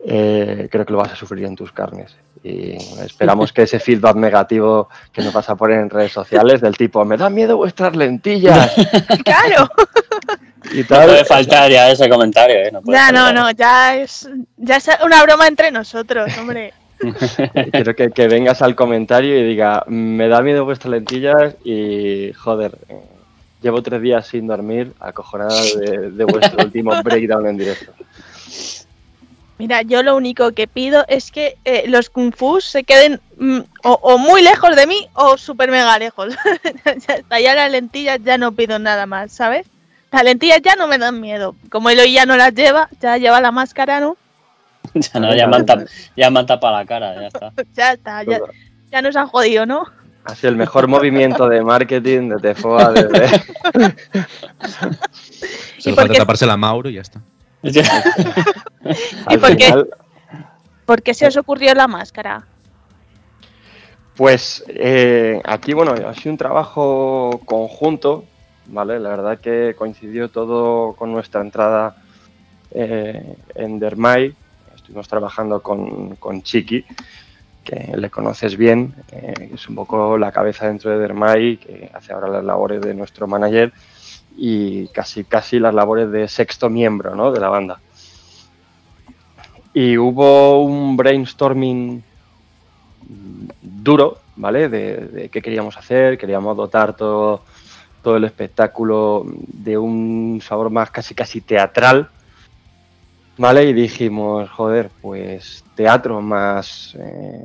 eh, 0.04 0.68
creo 0.72 0.86
que 0.86 0.94
lo 0.94 1.00
vas 1.00 1.12
a 1.12 1.16
sufrir 1.16 1.46
en 1.46 1.56
tus 1.56 1.72
carnes. 1.72 2.16
Y 2.44 2.72
esperamos 3.04 3.54
que 3.54 3.64
ese 3.64 3.80
feedback 3.80 4.16
negativo 4.16 4.90
que 5.12 5.22
nos 5.22 5.34
vas 5.34 5.50
a 5.50 5.56
poner 5.56 5.80
en 5.80 5.90
redes 5.90 6.12
sociales, 6.12 6.60
del 6.62 6.76
tipo, 6.76 7.04
me 7.06 7.18
da 7.18 7.30
miedo 7.30 7.58
vuestras 7.58 7.96
lentillas 7.96 8.74
claro, 9.24 9.70
y 10.74 10.80
No 10.82 10.86
tal, 10.88 11.08
puede 11.10 11.26
faltar 11.26 11.70
ya 11.70 11.90
ese 11.92 12.10
comentario, 12.10 12.56
¿eh? 12.58 12.70
No 12.72 12.82
puede 12.82 12.98
ya 12.98 13.12
no, 13.12 13.26
faltar. 13.26 13.36
no, 13.44 13.52
ya 13.52 13.96
es, 13.98 14.30
ya 14.58 14.78
es 14.78 14.90
una 15.06 15.22
broma 15.24 15.48
entre 15.48 15.70
nosotros, 15.72 16.36
hombre. 16.40 16.74
quiero 17.72 17.96
que, 17.96 18.10
que 18.12 18.28
vengas 18.28 18.62
al 18.62 18.76
comentario 18.76 19.38
y 19.38 19.44
diga, 19.44 19.84
me 19.88 20.28
da 20.28 20.42
miedo 20.42 20.66
vuestras 20.66 20.92
lentillas 20.92 21.56
y, 21.64 22.32
joder, 22.34 22.78
eh, 22.90 23.02
llevo 23.62 23.82
tres 23.82 24.02
días 24.02 24.28
sin 24.28 24.48
dormir, 24.48 24.94
acojonada 25.00 25.62
de, 25.80 26.12
de 26.12 26.24
vuestro 26.26 26.62
último 26.66 26.92
breakdown 27.04 27.48
en 27.48 27.58
directo. 27.58 27.94
Mira, 29.58 29.84
yo 29.84 30.02
lo 30.02 30.16
único 30.16 30.54
que 30.54 30.68
pido 30.68 31.06
es 31.08 31.32
que 31.32 31.56
eh, 31.66 31.84
los 31.88 32.10
kung 32.10 32.34
fu 32.34 32.60
se 32.62 32.84
queden 32.84 33.22
mm, 33.38 33.60
o, 33.84 33.92
o 34.02 34.18
muy 34.18 34.42
lejos 34.42 34.76
de 34.76 34.88
mí 34.88 35.08
o 35.14 35.38
súper 35.38 35.70
mega 35.70 36.00
lejos. 36.00 36.34
ya 37.30 37.56
las 37.56 37.72
lentillas 37.72 38.20
ya 38.24 38.40
no 38.40 38.52
pido 38.54 38.80
nada 38.80 39.06
más, 39.06 39.32
¿sabes? 39.32 39.68
Las 40.12 40.24
lentillas 40.24 40.62
ya 40.64 40.76
no 40.76 40.88
me 40.88 40.98
dan 40.98 41.22
miedo. 41.22 41.56
Como 41.70 41.92
Eloy 41.92 42.12
ya 42.12 42.26
no 42.26 42.38
las 42.38 42.56
lleva, 42.56 42.90
ya 43.00 43.18
lleva 43.18 43.40
la 43.40 43.52
máscara, 43.52 44.00
¿no? 44.00 44.18
Ya, 44.96 45.20
no, 45.20 45.36
ya, 45.36 45.48
me 45.48 45.58
han 45.58 45.66
tap- 45.66 45.88
ya 46.18 46.30
me 46.32 46.40
han 46.40 46.46
tapado 46.48 46.76
la 46.76 46.86
cara, 46.86 47.14
ya 47.14 47.28
está. 47.28 47.54
Ya 47.76 47.94
está, 47.94 48.24
ya, 48.24 48.40
ya 48.92 49.02
nos 49.04 49.16
han 49.16 49.28
jodido, 49.28 49.68
¿no? 49.68 49.86
Ha 50.24 50.36
sido 50.36 50.50
el 50.50 50.56
mejor 50.56 50.88
movimiento 50.88 51.50
de 51.50 51.64
marketing 51.64 52.30
de 52.30 52.38
Tefoa 52.38 52.92
desde... 52.92 53.28
Solo 55.80 55.96
falta 55.96 56.14
taparse 56.14 56.46
la 56.46 56.58
Mauro 56.58 56.90
y 56.90 56.94
ya 56.94 57.02
está. 57.02 57.22
al 59.26 59.40
por 59.40 59.58
qué? 59.58 59.86
¿Por 60.86 61.02
qué 61.02 61.14
se 61.14 61.28
os 61.28 61.38
ocurrió 61.38 61.74
la 61.74 61.88
máscara? 61.88 62.46
Pues 64.16 64.64
eh, 64.68 65.42
aquí, 65.46 65.74
bueno, 65.74 65.94
ha 65.94 66.14
sido 66.14 66.32
un 66.32 66.38
trabajo 66.38 67.42
conjunto, 67.46 68.26
¿vale? 68.68 69.00
La 69.00 69.10
verdad 69.10 69.40
que 69.40 69.74
coincidió 69.78 70.30
todo 70.30 70.94
con 70.94 71.12
nuestra 71.12 71.42
entrada 71.42 71.96
eh, 72.72 73.38
en 73.56 73.80
Dermay. 73.80 74.36
Estuvimos 74.76 75.08
trabajando 75.08 75.62
con, 75.62 76.16
con 76.18 76.44
Chiqui, 76.44 76.86
le 77.96 78.10
conoces 78.10 78.58
bien, 78.58 78.94
eh, 79.12 79.52
es 79.54 79.68
un 79.70 79.76
poco 79.76 80.18
la 80.18 80.32
cabeza 80.32 80.68
dentro 80.68 80.92
de 80.92 80.98
Dermay, 80.98 81.58
que 81.58 81.90
hace 81.94 82.14
ahora 82.14 82.28
las 82.28 82.44
labores 82.44 82.82
de 82.82 82.94
nuestro 82.94 83.28
manager 83.28 83.72
y 84.36 84.88
casi, 84.90 85.24
casi 85.24 85.60
las 85.60 85.74
labores 85.74 86.12
de 86.12 86.28
sexto 86.28 86.70
miembro, 86.70 87.16
¿no? 87.16 87.32
De 87.32 87.40
la 87.40 87.50
banda. 87.50 87.80
Y 89.74 89.98
hubo 89.98 90.64
un 90.64 90.98
brainstorming 90.98 92.04
duro, 93.62 94.20
¿vale? 94.36 94.68
De, 94.68 94.98
de 95.08 95.30
qué 95.30 95.42
queríamos 95.42 95.78
hacer, 95.78 96.18
queríamos 96.18 96.58
dotar 96.58 96.96
todo, 96.96 97.42
todo 98.04 98.18
el 98.18 98.26
espectáculo 98.26 99.26
de 99.26 99.78
un 99.78 100.42
sabor 100.44 100.70
más 100.70 100.92
casi 100.92 101.16
casi 101.16 101.42
teatral, 101.42 102.10
¿vale? 103.42 103.64
Y 103.64 103.74
dijimos, 103.74 104.50
joder, 104.52 104.92
pues 105.02 105.64
teatro 105.76 106.22
más 106.22 106.96
eh, 107.00 107.42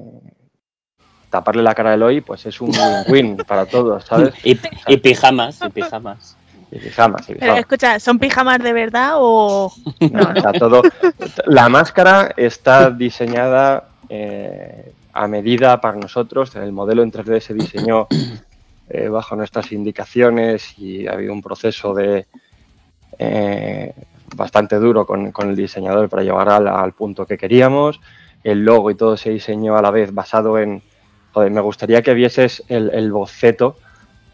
taparle 1.31 1.63
la 1.63 1.75
cara 1.75 1.91
a 1.93 1.95
Eloy, 1.95 2.21
pues 2.21 2.45
es 2.45 2.61
un 2.61 2.71
win-win 2.71 3.37
para 3.49 3.65
todos, 3.65 4.05
¿sabes? 4.05 4.35
Y, 4.45 4.59
y 4.89 4.97
pijamas, 4.99 5.59
y 5.67 5.71
pijamas. 5.71 6.37
Y 6.71 6.79
pijamas, 6.79 7.23
y 7.23 7.27
Pero 7.29 7.41
pijamas. 7.41 7.61
escucha, 7.61 7.99
¿son 7.99 8.19
pijamas 8.19 8.59
de 8.59 8.73
verdad 8.75 9.13
o.? 9.17 9.73
No, 10.13 10.41
sea, 10.41 10.53
todo. 10.53 10.83
La 11.47 11.71
máscara 11.71 12.35
está 12.37 12.91
diseñada 12.91 13.89
eh, 14.11 14.93
a 15.15 15.27
medida 15.29 15.81
para 15.81 15.97
nosotros. 15.97 16.55
El 16.57 16.73
modelo 16.73 17.05
en 17.05 17.11
3D 17.11 17.41
se 17.41 17.55
diseñó 17.55 18.07
eh, 18.91 19.09
bajo 19.09 19.35
nuestras 19.35 19.73
indicaciones 19.73 20.79
y 20.79 21.07
ha 21.07 21.13
habido 21.13 21.33
un 21.33 21.41
proceso 21.41 21.95
de 21.95 22.27
eh, 23.19 23.95
bastante 24.37 24.77
duro 24.77 25.07
con, 25.07 25.33
con 25.33 25.51
el 25.51 25.57
diseñador 25.57 26.09
para 26.09 26.23
llegar 26.23 26.49
al, 26.49 26.69
al 26.69 26.93
punto 26.93 27.27
que 27.27 27.39
queríamos. 27.39 28.01
El 28.45 28.65
logo 28.65 28.91
y 28.91 28.95
todo 28.95 29.17
se 29.17 29.31
diseñó 29.31 29.77
a 29.77 29.83
la 29.83 29.91
vez 29.91 30.15
basado 30.15 30.59
en. 30.59 30.83
Joder, 31.33 31.51
me 31.51 31.61
gustaría 31.61 32.03
que 32.03 32.15
vieses 32.15 32.63
el, 32.69 32.91
el 32.95 33.13
boceto, 33.13 33.77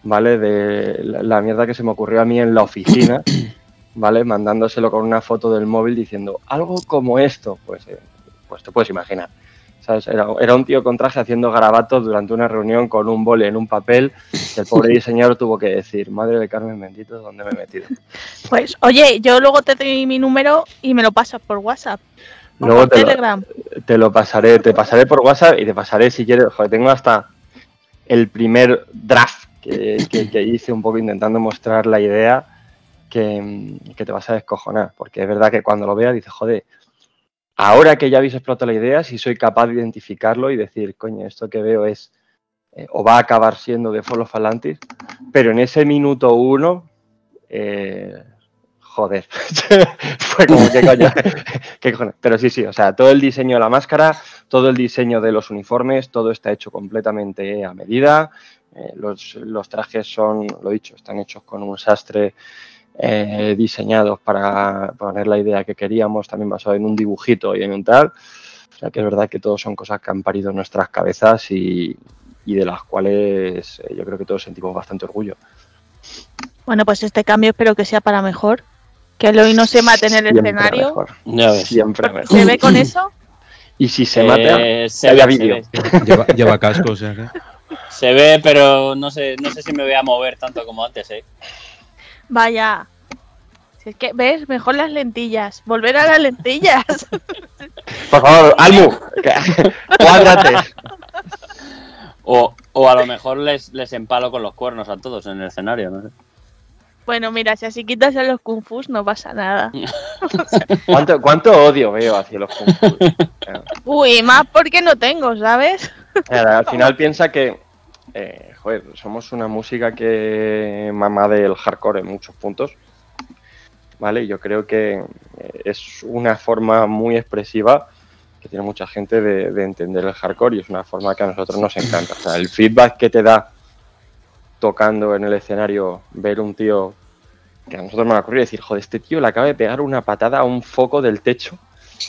¿vale? 0.02 0.38
De 0.38 1.02
la, 1.02 1.22
la 1.22 1.40
mierda 1.40 1.66
que 1.66 1.74
se 1.74 1.82
me 1.82 1.90
ocurrió 1.90 2.20
a 2.20 2.24
mí 2.24 2.40
en 2.40 2.54
la 2.54 2.62
oficina. 2.62 3.22
¿vale? 3.94 4.24
Mandándoselo 4.24 4.90
con 4.90 5.04
una 5.04 5.20
foto 5.20 5.52
del 5.52 5.66
móvil 5.66 5.94
diciendo 5.94 6.40
algo 6.46 6.80
como 6.86 7.18
esto, 7.18 7.58
pues, 7.66 7.86
eh, 7.88 7.98
pues 8.48 8.62
te 8.62 8.72
puedes 8.72 8.90
imaginar. 8.90 9.28
¿Sabes? 9.84 10.06
Era, 10.06 10.26
era 10.40 10.54
un 10.54 10.64
tío 10.64 10.82
con 10.82 10.96
traje 10.96 11.20
haciendo 11.20 11.50
garabatos 11.50 12.04
durante 12.04 12.32
una 12.32 12.48
reunión 12.48 12.88
con 12.88 13.08
un 13.08 13.24
boli 13.24 13.44
en 13.46 13.56
un 13.56 13.66
papel 13.66 14.12
que 14.54 14.60
el 14.62 14.66
pobre 14.66 14.88
diseñador 14.94 15.36
tuvo 15.36 15.58
que 15.58 15.66
decir, 15.66 16.10
madre 16.10 16.38
de 16.38 16.48
Carmen 16.48 16.80
bendito, 16.80 17.18
¿dónde 17.18 17.44
me 17.44 17.50
he 17.50 17.54
metido? 17.54 17.86
Pues, 18.48 18.76
oye, 18.80 19.20
yo 19.20 19.40
luego 19.40 19.62
te 19.62 19.74
doy 19.74 20.06
mi 20.06 20.18
número 20.18 20.64
y 20.82 20.94
me 20.94 21.02
lo 21.02 21.12
pasas 21.12 21.40
por 21.40 21.58
WhatsApp. 21.58 22.00
O 22.60 22.66
Luego 22.66 22.82
por 22.82 22.88
te 22.90 22.98
lo, 23.00 23.06
Telegram. 23.06 23.44
te 23.86 23.98
lo 23.98 24.12
pasaré, 24.12 24.58
te 24.60 24.72
pasaré 24.72 25.06
por 25.06 25.20
WhatsApp 25.20 25.58
y 25.58 25.64
te 25.64 25.74
pasaré 25.74 26.10
si 26.10 26.24
quieres, 26.24 26.46
joder, 26.54 26.70
tengo 26.70 26.90
hasta 26.90 27.28
el 28.06 28.28
primer 28.28 28.86
draft 28.92 29.48
que, 29.60 30.06
que- 30.08 30.30
que 30.30 30.42
hice 30.42 30.72
un 30.72 30.82
poco 30.82 30.98
intentando 30.98 31.40
mostrar 31.40 31.86
la 31.86 31.98
idea 32.00 32.44
que, 33.10 33.78
que 33.96 34.04
te 34.04 34.12
vas 34.12 34.28
a 34.30 34.34
descojonar, 34.34 34.92
porque 34.96 35.22
es 35.22 35.28
verdad 35.28 35.50
que 35.50 35.62
cuando 35.62 35.86
lo 35.86 35.94
veas 35.94 36.14
dices, 36.14 36.32
joder, 36.32 36.64
ahora 37.56 37.96
que 37.96 38.10
ya 38.10 38.18
habéis 38.18 38.34
explotado 38.34 38.70
la 38.70 38.78
idea, 38.78 39.04
si 39.04 39.18
soy 39.18 39.36
capaz 39.36 39.66
de 39.66 39.74
identificarlo 39.74 40.50
y 40.50 40.56
decir, 40.56 40.96
coño, 40.96 41.26
esto 41.26 41.48
que 41.48 41.62
veo 41.62 41.86
es, 41.86 42.12
eh, 42.72 42.86
o 42.90 43.04
va 43.04 43.16
a 43.16 43.20
acabar 43.20 43.56
siendo 43.56 43.92
de 43.92 44.02
Follow 44.02 44.26
Falantis, 44.26 44.78
pero 45.32 45.50
en 45.50 45.58
ese 45.58 45.84
minuto 45.84 46.34
uno, 46.34 46.88
eh, 47.48 48.22
joder, 48.80 49.26
fue 50.18 50.46
como 50.46 50.70
que 50.70 50.84
coño, 50.84 51.10
¿Qué? 51.80 51.94
Pero 52.20 52.38
sí, 52.38 52.50
sí, 52.50 52.64
o 52.64 52.72
sea, 52.72 52.94
todo 52.94 53.10
el 53.10 53.20
diseño 53.20 53.56
de 53.56 53.60
la 53.60 53.68
máscara, 53.68 54.16
todo 54.48 54.68
el 54.68 54.76
diseño 54.76 55.20
de 55.20 55.32
los 55.32 55.50
uniformes, 55.50 56.10
todo 56.10 56.30
está 56.30 56.52
hecho 56.52 56.70
completamente 56.70 57.64
a 57.64 57.74
medida. 57.74 58.30
Eh, 58.74 58.92
los, 58.94 59.34
los 59.34 59.68
trajes 59.68 60.06
son, 60.06 60.46
lo 60.62 60.70
dicho, 60.70 60.94
están 60.94 61.18
hechos 61.18 61.42
con 61.42 61.62
un 61.62 61.76
sastre 61.76 62.34
eh, 62.98 63.54
diseñados 63.56 64.20
para 64.20 64.92
poner 64.98 65.26
la 65.26 65.38
idea 65.38 65.64
que 65.64 65.74
queríamos, 65.74 66.28
también 66.28 66.50
basado 66.50 66.76
en 66.76 66.84
un 66.84 66.94
dibujito 66.96 67.54
y 67.56 67.62
en 67.62 67.72
un 67.72 67.84
tal. 67.84 68.06
O 68.08 68.78
sea, 68.78 68.90
que 68.90 68.98
es 69.00 69.04
verdad 69.04 69.28
que 69.28 69.38
todo 69.40 69.56
son 69.58 69.76
cosas 69.76 70.00
que 70.00 70.10
han 70.10 70.22
parido 70.22 70.50
en 70.50 70.56
nuestras 70.56 70.88
cabezas 70.88 71.50
y, 71.50 71.96
y 72.46 72.54
de 72.54 72.64
las 72.64 72.82
cuales 72.84 73.80
eh, 73.80 73.94
yo 73.96 74.04
creo 74.04 74.18
que 74.18 74.24
todos 74.24 74.42
sentimos 74.42 74.74
bastante 74.74 75.04
orgullo. 75.04 75.36
Bueno, 76.66 76.84
pues 76.84 77.02
este 77.02 77.24
cambio 77.24 77.50
espero 77.50 77.74
que 77.74 77.84
sea 77.84 78.00
para 78.00 78.22
mejor. 78.22 78.62
Que 79.18 79.28
el 79.28 79.38
hoy 79.38 79.54
no 79.54 79.66
se 79.66 79.82
mate 79.82 80.06
en 80.06 80.14
el 80.14 80.20
Siempre 80.32 80.50
escenario. 80.50 80.86
mejor, 80.88 81.10
Ya 81.24 81.50
ves. 81.52 81.66
siempre 81.68 82.08
mejor. 82.10 82.38
¿Se 82.38 82.44
ve 82.44 82.58
con 82.58 82.76
eso? 82.76 83.10
Y 83.78 83.88
si 83.88 84.04
se 84.06 84.22
mata, 84.22 84.60
Eh, 84.60 84.88
se, 84.88 85.12
ve, 85.12 85.20
se, 85.22 85.26
vídeo. 85.26 85.56
ve. 85.56 86.00
Lleva, 86.06 86.26
lleva 86.28 86.58
casco, 86.58 86.92
o 86.92 86.96
sea 86.96 87.14
que. 87.14 87.26
Se 87.90 88.12
ve, 88.12 88.38
pero 88.40 88.94
no 88.94 89.10
sé, 89.10 89.34
no 89.42 89.50
sé 89.50 89.62
si 89.62 89.72
me 89.72 89.82
voy 89.82 89.94
a 89.94 90.02
mover 90.04 90.36
tanto 90.38 90.64
como 90.66 90.84
antes, 90.84 91.10
¿eh? 91.10 91.24
Vaya. 92.32 92.86
Si 93.82 93.90
es 93.90 93.96
que, 93.96 94.12
¿ves? 94.14 94.48
Mejor 94.48 94.74
las 94.74 94.90
lentillas. 94.90 95.62
Volver 95.66 95.94
a 95.98 96.06
las 96.06 96.18
lentillas. 96.18 96.82
Por 98.10 98.22
favor, 98.22 98.54
Almu, 98.56 98.90
cuádrate. 99.98 100.56
O, 102.22 102.54
o 102.72 102.88
a 102.88 102.94
lo 102.94 103.04
mejor 103.04 103.36
les, 103.36 103.70
les 103.74 103.92
empalo 103.92 104.30
con 104.30 104.42
los 104.42 104.54
cuernos 104.54 104.88
a 104.88 104.96
todos 104.96 105.26
en 105.26 105.42
el 105.42 105.48
escenario, 105.48 105.90
no 105.90 106.02
sé. 106.02 106.08
bueno, 107.04 107.30
mira, 107.32 107.54
si 107.56 107.66
así 107.66 107.84
quitas 107.84 108.16
a 108.16 108.22
los 108.22 108.40
kung 108.40 108.62
fu 108.62 108.80
no 108.88 109.04
pasa 109.04 109.34
nada. 109.34 109.70
¿Cuánto, 110.86 111.20
cuánto 111.20 111.52
odio 111.52 111.92
veo 111.92 112.16
hacia 112.16 112.38
los 112.38 112.50
Kung 112.56 112.74
Fu? 112.76 112.96
Uy, 113.84 114.22
más 114.22 114.44
porque 114.50 114.80
no 114.80 114.96
tengo, 114.96 115.36
¿sabes? 115.36 115.90
Al 116.30 116.64
final 116.64 116.96
piensa 116.96 117.30
que, 117.30 117.60
eh, 118.14 118.51
joder, 118.62 118.84
somos 118.94 119.32
una 119.32 119.48
música 119.48 119.92
que 119.92 120.90
mama 120.94 121.28
del 121.28 121.54
hardcore 121.54 122.00
en 122.00 122.06
muchos 122.06 122.34
puntos. 122.36 122.72
¿Vale? 123.98 124.26
Yo 124.26 124.40
creo 124.40 124.66
que 124.66 124.94
eh, 125.38 125.60
es 125.64 126.02
una 126.02 126.36
forma 126.36 126.86
muy 126.86 127.16
expresiva 127.16 127.88
que 128.40 128.48
tiene 128.48 128.64
mucha 128.64 128.86
gente 128.86 129.20
de, 129.20 129.52
de 129.52 129.64
entender 129.64 130.04
el 130.04 130.12
hardcore 130.12 130.56
y 130.56 130.60
es 130.60 130.68
una 130.68 130.82
forma 130.82 131.14
que 131.14 131.22
a 131.22 131.28
nosotros 131.28 131.60
nos 131.60 131.76
encanta. 131.76 132.14
O 132.14 132.16
sea, 132.16 132.36
el 132.36 132.48
feedback 132.48 132.96
que 132.96 133.10
te 133.10 133.22
da 133.22 133.52
tocando 134.58 135.14
en 135.14 135.24
el 135.24 135.32
escenario 135.34 136.02
ver 136.12 136.40
un 136.40 136.54
tío 136.54 136.94
que 137.68 137.76
a 137.76 137.82
nosotros 137.82 138.06
nos 138.06 138.16
ha 138.16 138.20
ocurrido 138.20 138.42
decir, 138.42 138.60
joder, 138.60 138.80
este 138.80 138.98
tío 138.98 139.20
le 139.20 139.28
acaba 139.28 139.46
de 139.46 139.54
pegar 139.54 139.80
una 139.80 140.02
patada 140.02 140.38
a 140.38 140.44
un 140.44 140.62
foco 140.62 141.00
del 141.00 141.20
techo 141.20 141.58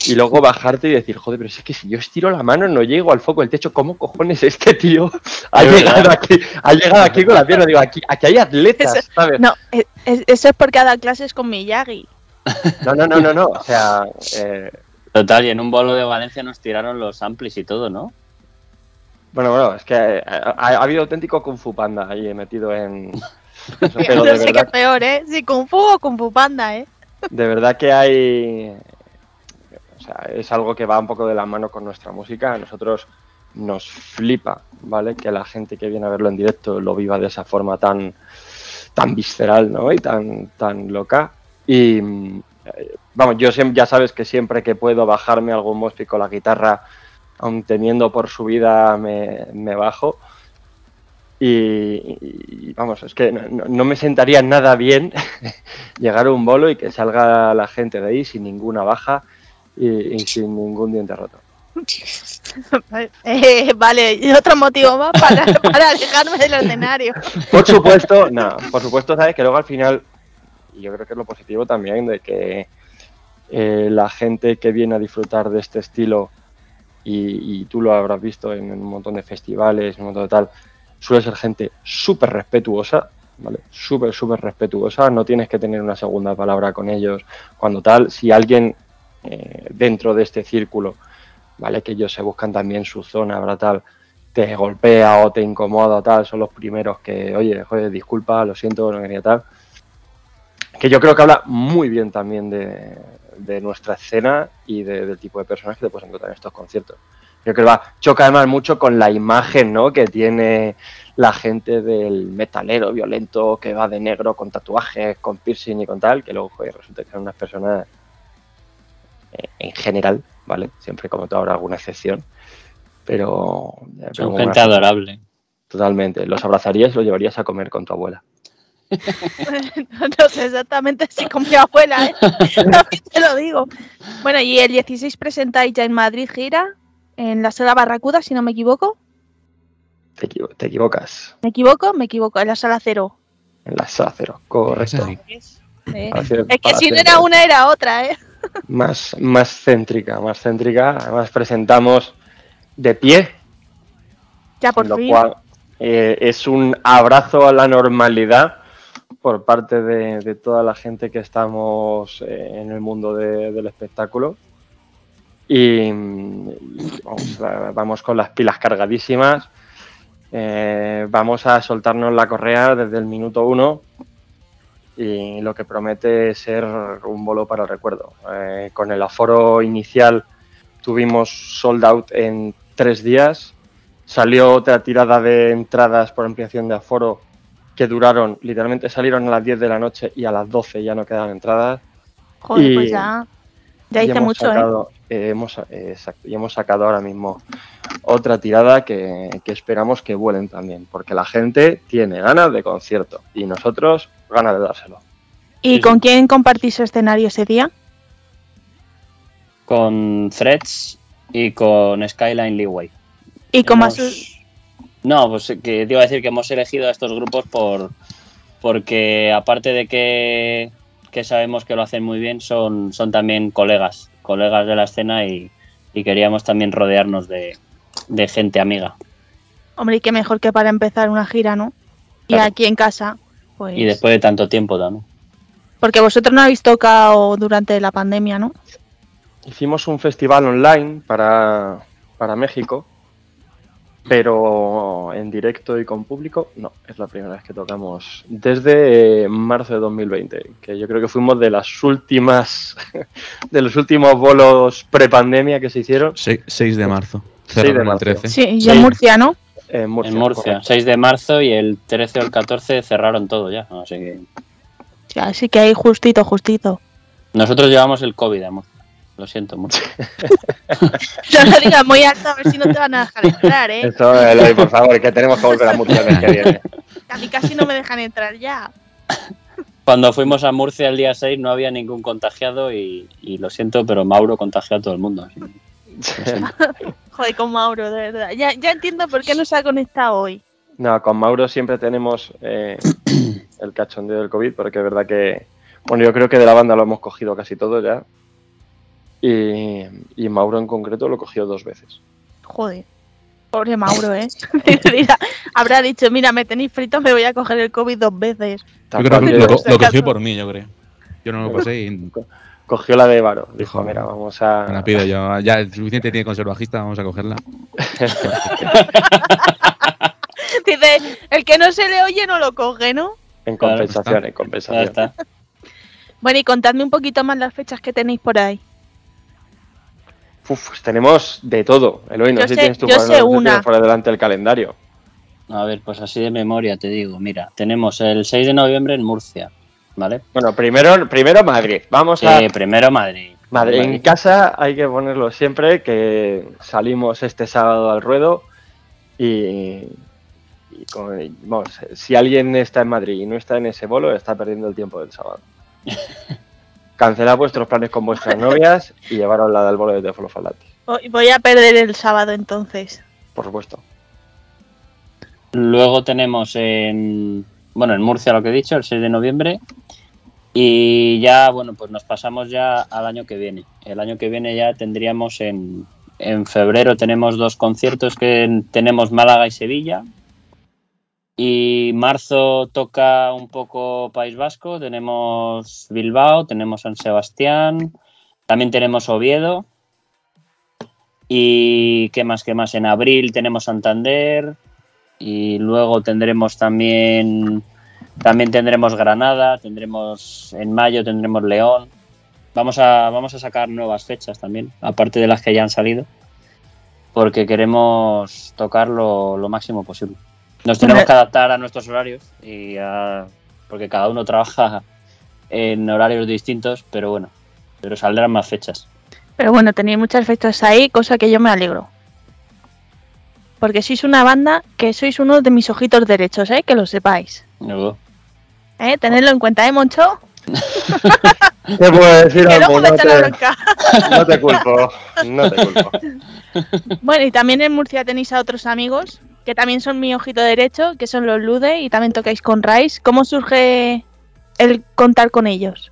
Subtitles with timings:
[0.06, 2.82] y luego bajarte y decir, joder, pero es que si yo estiro la mano no
[2.82, 5.10] llego al foco del techo, ¿cómo cojones este tío
[5.50, 5.96] ha Es verdad.
[5.96, 7.66] llegado aquí, ha llegado aquí con la pierna?
[7.66, 9.40] Digo, aquí, aquí hay atletas, Eso- ¿sabes?
[9.40, 9.86] No, es-
[10.26, 12.06] eso es porque ha dado clases con Miyagi.
[12.84, 13.46] No, no, no, no, no.
[13.46, 14.04] O sea,
[14.38, 14.70] eh,
[15.12, 18.12] Total, y en un bolo de Valencia nos tiraron los amplis y todo, ¿no?
[19.32, 23.10] bueno, bueno, es que eh, ha, ha habido auténtico Kung Fu Panda ahí metido en...
[23.80, 25.24] eso, pero no de sé qué verdad, es peor, ¿eh?
[25.28, 26.86] Si Kung Fu o Kung Fu Panda, ¿eh?
[27.30, 28.76] de verdad que hay...
[30.04, 32.54] Sea, es algo que va un poco de la mano con nuestra música.
[32.54, 33.06] A nosotros
[33.54, 35.14] nos flipa, ¿vale?
[35.14, 38.14] Que la gente que viene a verlo en directo lo viva de esa forma tan,
[38.94, 39.92] tan visceral, ¿no?
[39.92, 41.32] Y tan, tan loca.
[41.66, 46.28] Y eh, vamos, yo ya sabes que siempre que puedo bajarme algún mospi con la
[46.28, 46.82] guitarra,
[47.38, 49.46] aun teniendo por su vida, me,
[49.76, 50.18] bajo.
[51.40, 55.12] Y, vamos, es que no- no me sentaría nada bien
[55.98, 59.24] llegar a un bolo y que salga la gente de ahí sin ninguna baja
[59.76, 61.38] y, y sin ningún diente roto.
[63.24, 67.12] Eh, vale, y otro motivo más para, para alejarme del escenario.
[67.50, 70.02] Por supuesto, no, por supuesto, sabes que luego al final,
[70.74, 72.68] y yo creo que es lo positivo también de que
[73.50, 76.30] eh, la gente que viene a disfrutar de este estilo,
[77.02, 80.28] y, y tú lo habrás visto en, un montón de festivales, en un montón de
[80.28, 80.50] tal,
[81.00, 83.58] suele ser gente súper respetuosa, ¿vale?
[83.70, 87.22] Súper, súper respetuosa, no tienes que tener una segunda palabra con ellos
[87.58, 88.76] cuando tal, si alguien
[89.24, 90.96] eh, dentro de este círculo,
[91.58, 91.82] ¿vale?
[91.82, 93.58] Que ellos se buscan también su zona, ¿verdad?
[93.58, 93.82] Tal,
[94.34, 98.90] te golpea o te incomoda tal, son los primeros que, oye, joder, disculpa, lo siento,
[98.92, 99.44] no quería tal.
[100.78, 105.38] Que yo creo que habla muy bien también de, nuestra escena y de- del tipo
[105.38, 106.96] de personas que te puedes encontrar en estos conciertos.
[107.44, 109.92] Yo creo que choca además mucho con la imagen ¿no?
[109.92, 110.76] que tiene
[111.16, 116.00] la gente del metalero violento que va de negro con tatuajes, con piercing y con
[116.00, 117.86] tal, que luego joder, resulta que son unas personas
[119.58, 120.70] en general, ¿vale?
[120.78, 122.22] Siempre como todo habrá alguna excepción.
[123.04, 125.20] Pero, pero Son como gente una- adorable.
[125.68, 126.26] Totalmente.
[126.26, 128.22] Los abrazarías y los llevarías a comer con tu abuela.
[130.18, 132.14] no sé exactamente si con mi abuela, ¿eh?
[132.54, 133.66] También te lo digo.
[134.22, 136.74] Bueno, y el 16 presentáis ya en Madrid gira,
[137.16, 138.96] en la sala Barracuda, si no me equivoco.
[140.16, 141.36] Te, equivo- te equivocas.
[141.42, 141.92] ¿Me equivoco?
[141.92, 143.18] Me equivoco, en la sala cero.
[143.64, 145.04] En la sala cero, correcto.
[145.06, 145.18] Sí.
[145.94, 146.10] Eh,
[146.48, 148.16] Es que si no era una, era otra, ¿eh?
[148.68, 150.96] Más, más céntrica, más céntrica.
[150.98, 152.14] Además presentamos
[152.76, 153.28] de pie,
[154.60, 155.08] Ya por lo fin.
[155.10, 155.36] cual
[155.78, 158.56] eh, es un abrazo a la normalidad
[159.20, 163.66] por parte de, de toda la gente que estamos eh, en el mundo de- del
[163.66, 164.36] espectáculo.
[165.48, 167.38] Y, y vamos,
[167.74, 169.48] vamos con las pilas cargadísimas.
[170.32, 173.82] Eh, vamos a soltarnos la correa desde el minuto uno
[174.96, 178.12] y lo que promete ser un bolo para el recuerdo.
[178.32, 180.24] Eh, con el aforo inicial
[180.82, 181.30] tuvimos
[181.60, 183.54] sold out en tres días.
[184.06, 187.20] Salió otra tirada de entradas por ampliación de aforo
[187.74, 190.94] que duraron, literalmente salieron a las 10 de la noche y a las 12 ya
[190.94, 191.80] no quedaban entradas.
[192.40, 193.26] Joder, y- pues ya.
[193.90, 194.48] Ya hice mucho, ¿eh?
[194.48, 197.40] sacado, eh, hemos, eh, exacto, y hemos sacado ahora mismo
[198.02, 203.20] otra tirada que, que esperamos que vuelen también, porque la gente tiene ganas de concierto
[203.34, 204.98] y nosotros ganas de dárselo.
[205.62, 206.00] ¿Y Sí, con sí.
[206.00, 207.70] quién compartís escenario ese día?
[209.64, 210.98] Con Threads
[211.32, 212.90] y con Skyline Leeway.
[213.52, 214.30] ¿Y cómo Hemos- has-
[215.02, 217.90] No, pues que te iba a decir que hemos elegido a estos grupos por
[218.62, 220.70] porque aparte de que,
[221.10, 225.26] que sabemos que lo hacen muy bien, son, son también colegas, colegas de la escena
[225.26, 225.50] y,
[225.92, 227.58] y queríamos también rodearnos de,
[228.08, 228.94] de gente amiga.
[229.76, 231.74] Hombre, y qué mejor que para empezar una gira, ¿no?
[232.26, 233.18] Y aquí en casa,
[233.58, 233.76] pues...
[233.78, 235.04] Y después de tanto tiempo también.
[235.80, 238.52] Porque vosotros no habéis tocado durante la pandemia, ¿no?
[239.46, 241.80] Hicimos un festival online para,
[242.16, 242.86] para México,
[244.08, 249.28] pero en directo y con público no, es la primera vez que tocamos desde eh,
[249.28, 252.76] marzo de 2020, que yo creo que fuimos de las últimas,
[253.50, 257.22] de los últimos bolos prepandemia que se hicieron Se- 6 de marzo.
[257.46, 257.98] 6 de marzo.
[258.00, 258.28] 13.
[258.28, 258.70] Sí, y Sí.
[258.70, 259.36] en Murcia, ¿no?
[259.68, 260.12] En Murcia.
[260.12, 260.66] en Murcia, correcto.
[260.66, 263.66] 6 de marzo y el 13 o el 14 cerraron todo ya.
[263.82, 264.20] Así que
[265.08, 266.80] Sí, así que ahí justito, justito.
[267.32, 268.72] nosotros llevamos el COVID a Murcia.
[269.16, 269.78] Lo siento mucho.
[270.68, 273.82] No lo digas muy alto a ver si no te van a dejar entrar, ¿eh?
[273.86, 276.60] Eso, Eloy, por favor, que tenemos que volver a Murcia el mes que viene.
[277.08, 278.70] A mí casi no me dejan entrar ya.
[279.84, 283.84] Cuando fuimos a Murcia el día 6 no había ningún contagiado y, y lo siento,
[283.86, 285.28] pero Mauro contagió a todo el mundo.
[285.28, 285.40] así.
[287.16, 288.30] Joder, con Mauro, de verdad.
[288.32, 290.42] Ya, ya entiendo por qué no se ha conectado hoy.
[290.78, 292.76] No, con Mauro siempre tenemos eh,
[293.60, 295.46] el cachondeo del COVID, porque es verdad que,
[295.84, 298.02] bueno, yo creo que de la banda lo hemos cogido casi todo ya.
[299.20, 299.84] Y,
[300.16, 302.00] y Mauro en concreto lo cogió dos veces.
[302.42, 302.84] Joder.
[303.50, 304.26] Pobre Mauro, ¿eh?
[304.92, 305.16] Mira,
[305.54, 308.64] Habrá dicho, mira, me tenéis frito, me voy a coger el COVID dos veces.
[308.90, 310.66] Yo creo que lo, lo cogió por mí, yo creo.
[311.24, 312.10] Yo no lo pasé y
[312.66, 313.48] cogió la de Varo.
[313.54, 314.64] Dijo, mira, vamos a...
[314.68, 315.38] me la pido yo.
[315.40, 317.36] Ya el suficiente tiene con ser bajista, vamos a cogerla.
[320.66, 323.12] Dice, el que no se le oye no lo coge, ¿no?
[323.44, 324.84] En compensación, en compensación.
[324.84, 325.12] está.
[326.20, 328.58] Bueno, y contadme un poquito más las fechas que tenéis por ahí.
[330.48, 332.02] Uf, pues tenemos de todo.
[332.10, 333.60] Eloy, no Yo sé si tienes tu yo por- sé una.
[333.62, 334.74] por delante el calendario.
[335.48, 337.18] A ver, pues así de memoria te digo.
[337.20, 339.50] Mira, tenemos el 6 de noviembre en Murcia,
[339.96, 340.20] ¿vale?
[340.32, 341.82] Bueno, primero, primero Madrid.
[341.90, 343.32] Vamos a Eh, primero Madrid.
[343.50, 343.80] Madrid.
[343.80, 348.42] En casa hay que ponerlo siempre que salimos este sábado al ruedo
[349.16, 353.86] y, y con- y, vamos, si alguien está en Madrid y no está en ese
[353.86, 355.38] bolo, está perdiendo el tiempo del sábado.
[356.96, 361.08] Cancelad vuestros planes con vuestras novias y llevaros la del bolo de Teófilo Falati, Voy
[361.08, 363.02] voy a perder el sábado entonces.
[363.34, 363.78] por supuesto.
[365.52, 369.60] Luego tenemos en, bueno, en Murcia lo que he dicho, el 6 de noviembre.
[370.52, 373.64] Y ya, bueno, pues nos pasamos ya al año que viene.
[373.84, 375.86] El año que viene ya tendríamos en,
[376.18, 380.04] en febrero tenemos dos conciertos que tenemos Málaga y Sevilla.
[381.36, 387.92] Y marzo toca un poco País Vasco, tenemos Bilbao, tenemos San Sebastián,
[388.46, 389.64] también tenemos Oviedo.
[391.26, 392.74] Y qué más, qué más.
[392.76, 394.54] En abril tenemos Santander,
[395.18, 397.62] y luego tendremos también
[398.22, 401.88] también tendremos Granada, tendremos en mayo tendremos León.
[402.54, 406.06] Vamos a vamos a sacar nuevas fechas también, aparte de las que ya han salido,
[407.12, 410.16] porque queremos tocar lo, lo máximo posible.
[410.64, 413.26] Nos tenemos que adaptar a nuestros horarios y a-
[413.68, 414.82] porque cada uno trabaja
[415.50, 417.28] en horarios distintos, pero bueno,
[417.80, 418.86] pero saldrán más fechas.
[419.36, 421.88] Pero bueno, tenéis muchas fechas ahí, cosa que yo me alegro.
[423.58, 426.62] Porque sois una banda que sois uno de mis ojitos derechos, ¿eh?
[426.64, 427.44] Que lo sepáis.
[428.78, 428.98] ¿Eh?
[428.98, 430.20] Tenedlo en cuenta, ¿eh, Moncho?
[431.66, 433.56] ¿Qué puedo decir, Que luego No la te, bronca.
[434.10, 434.92] no te culpo,
[435.24, 435.90] no te culpo.
[437.02, 440.94] Bueno, y también en Murcia tenéis a otros amigos que también son mi ojito derecho,
[440.98, 443.00] que son los Lude y también tocáis con Rice.
[443.02, 444.04] ¿Cómo surge
[444.58, 445.90] el contar con ellos?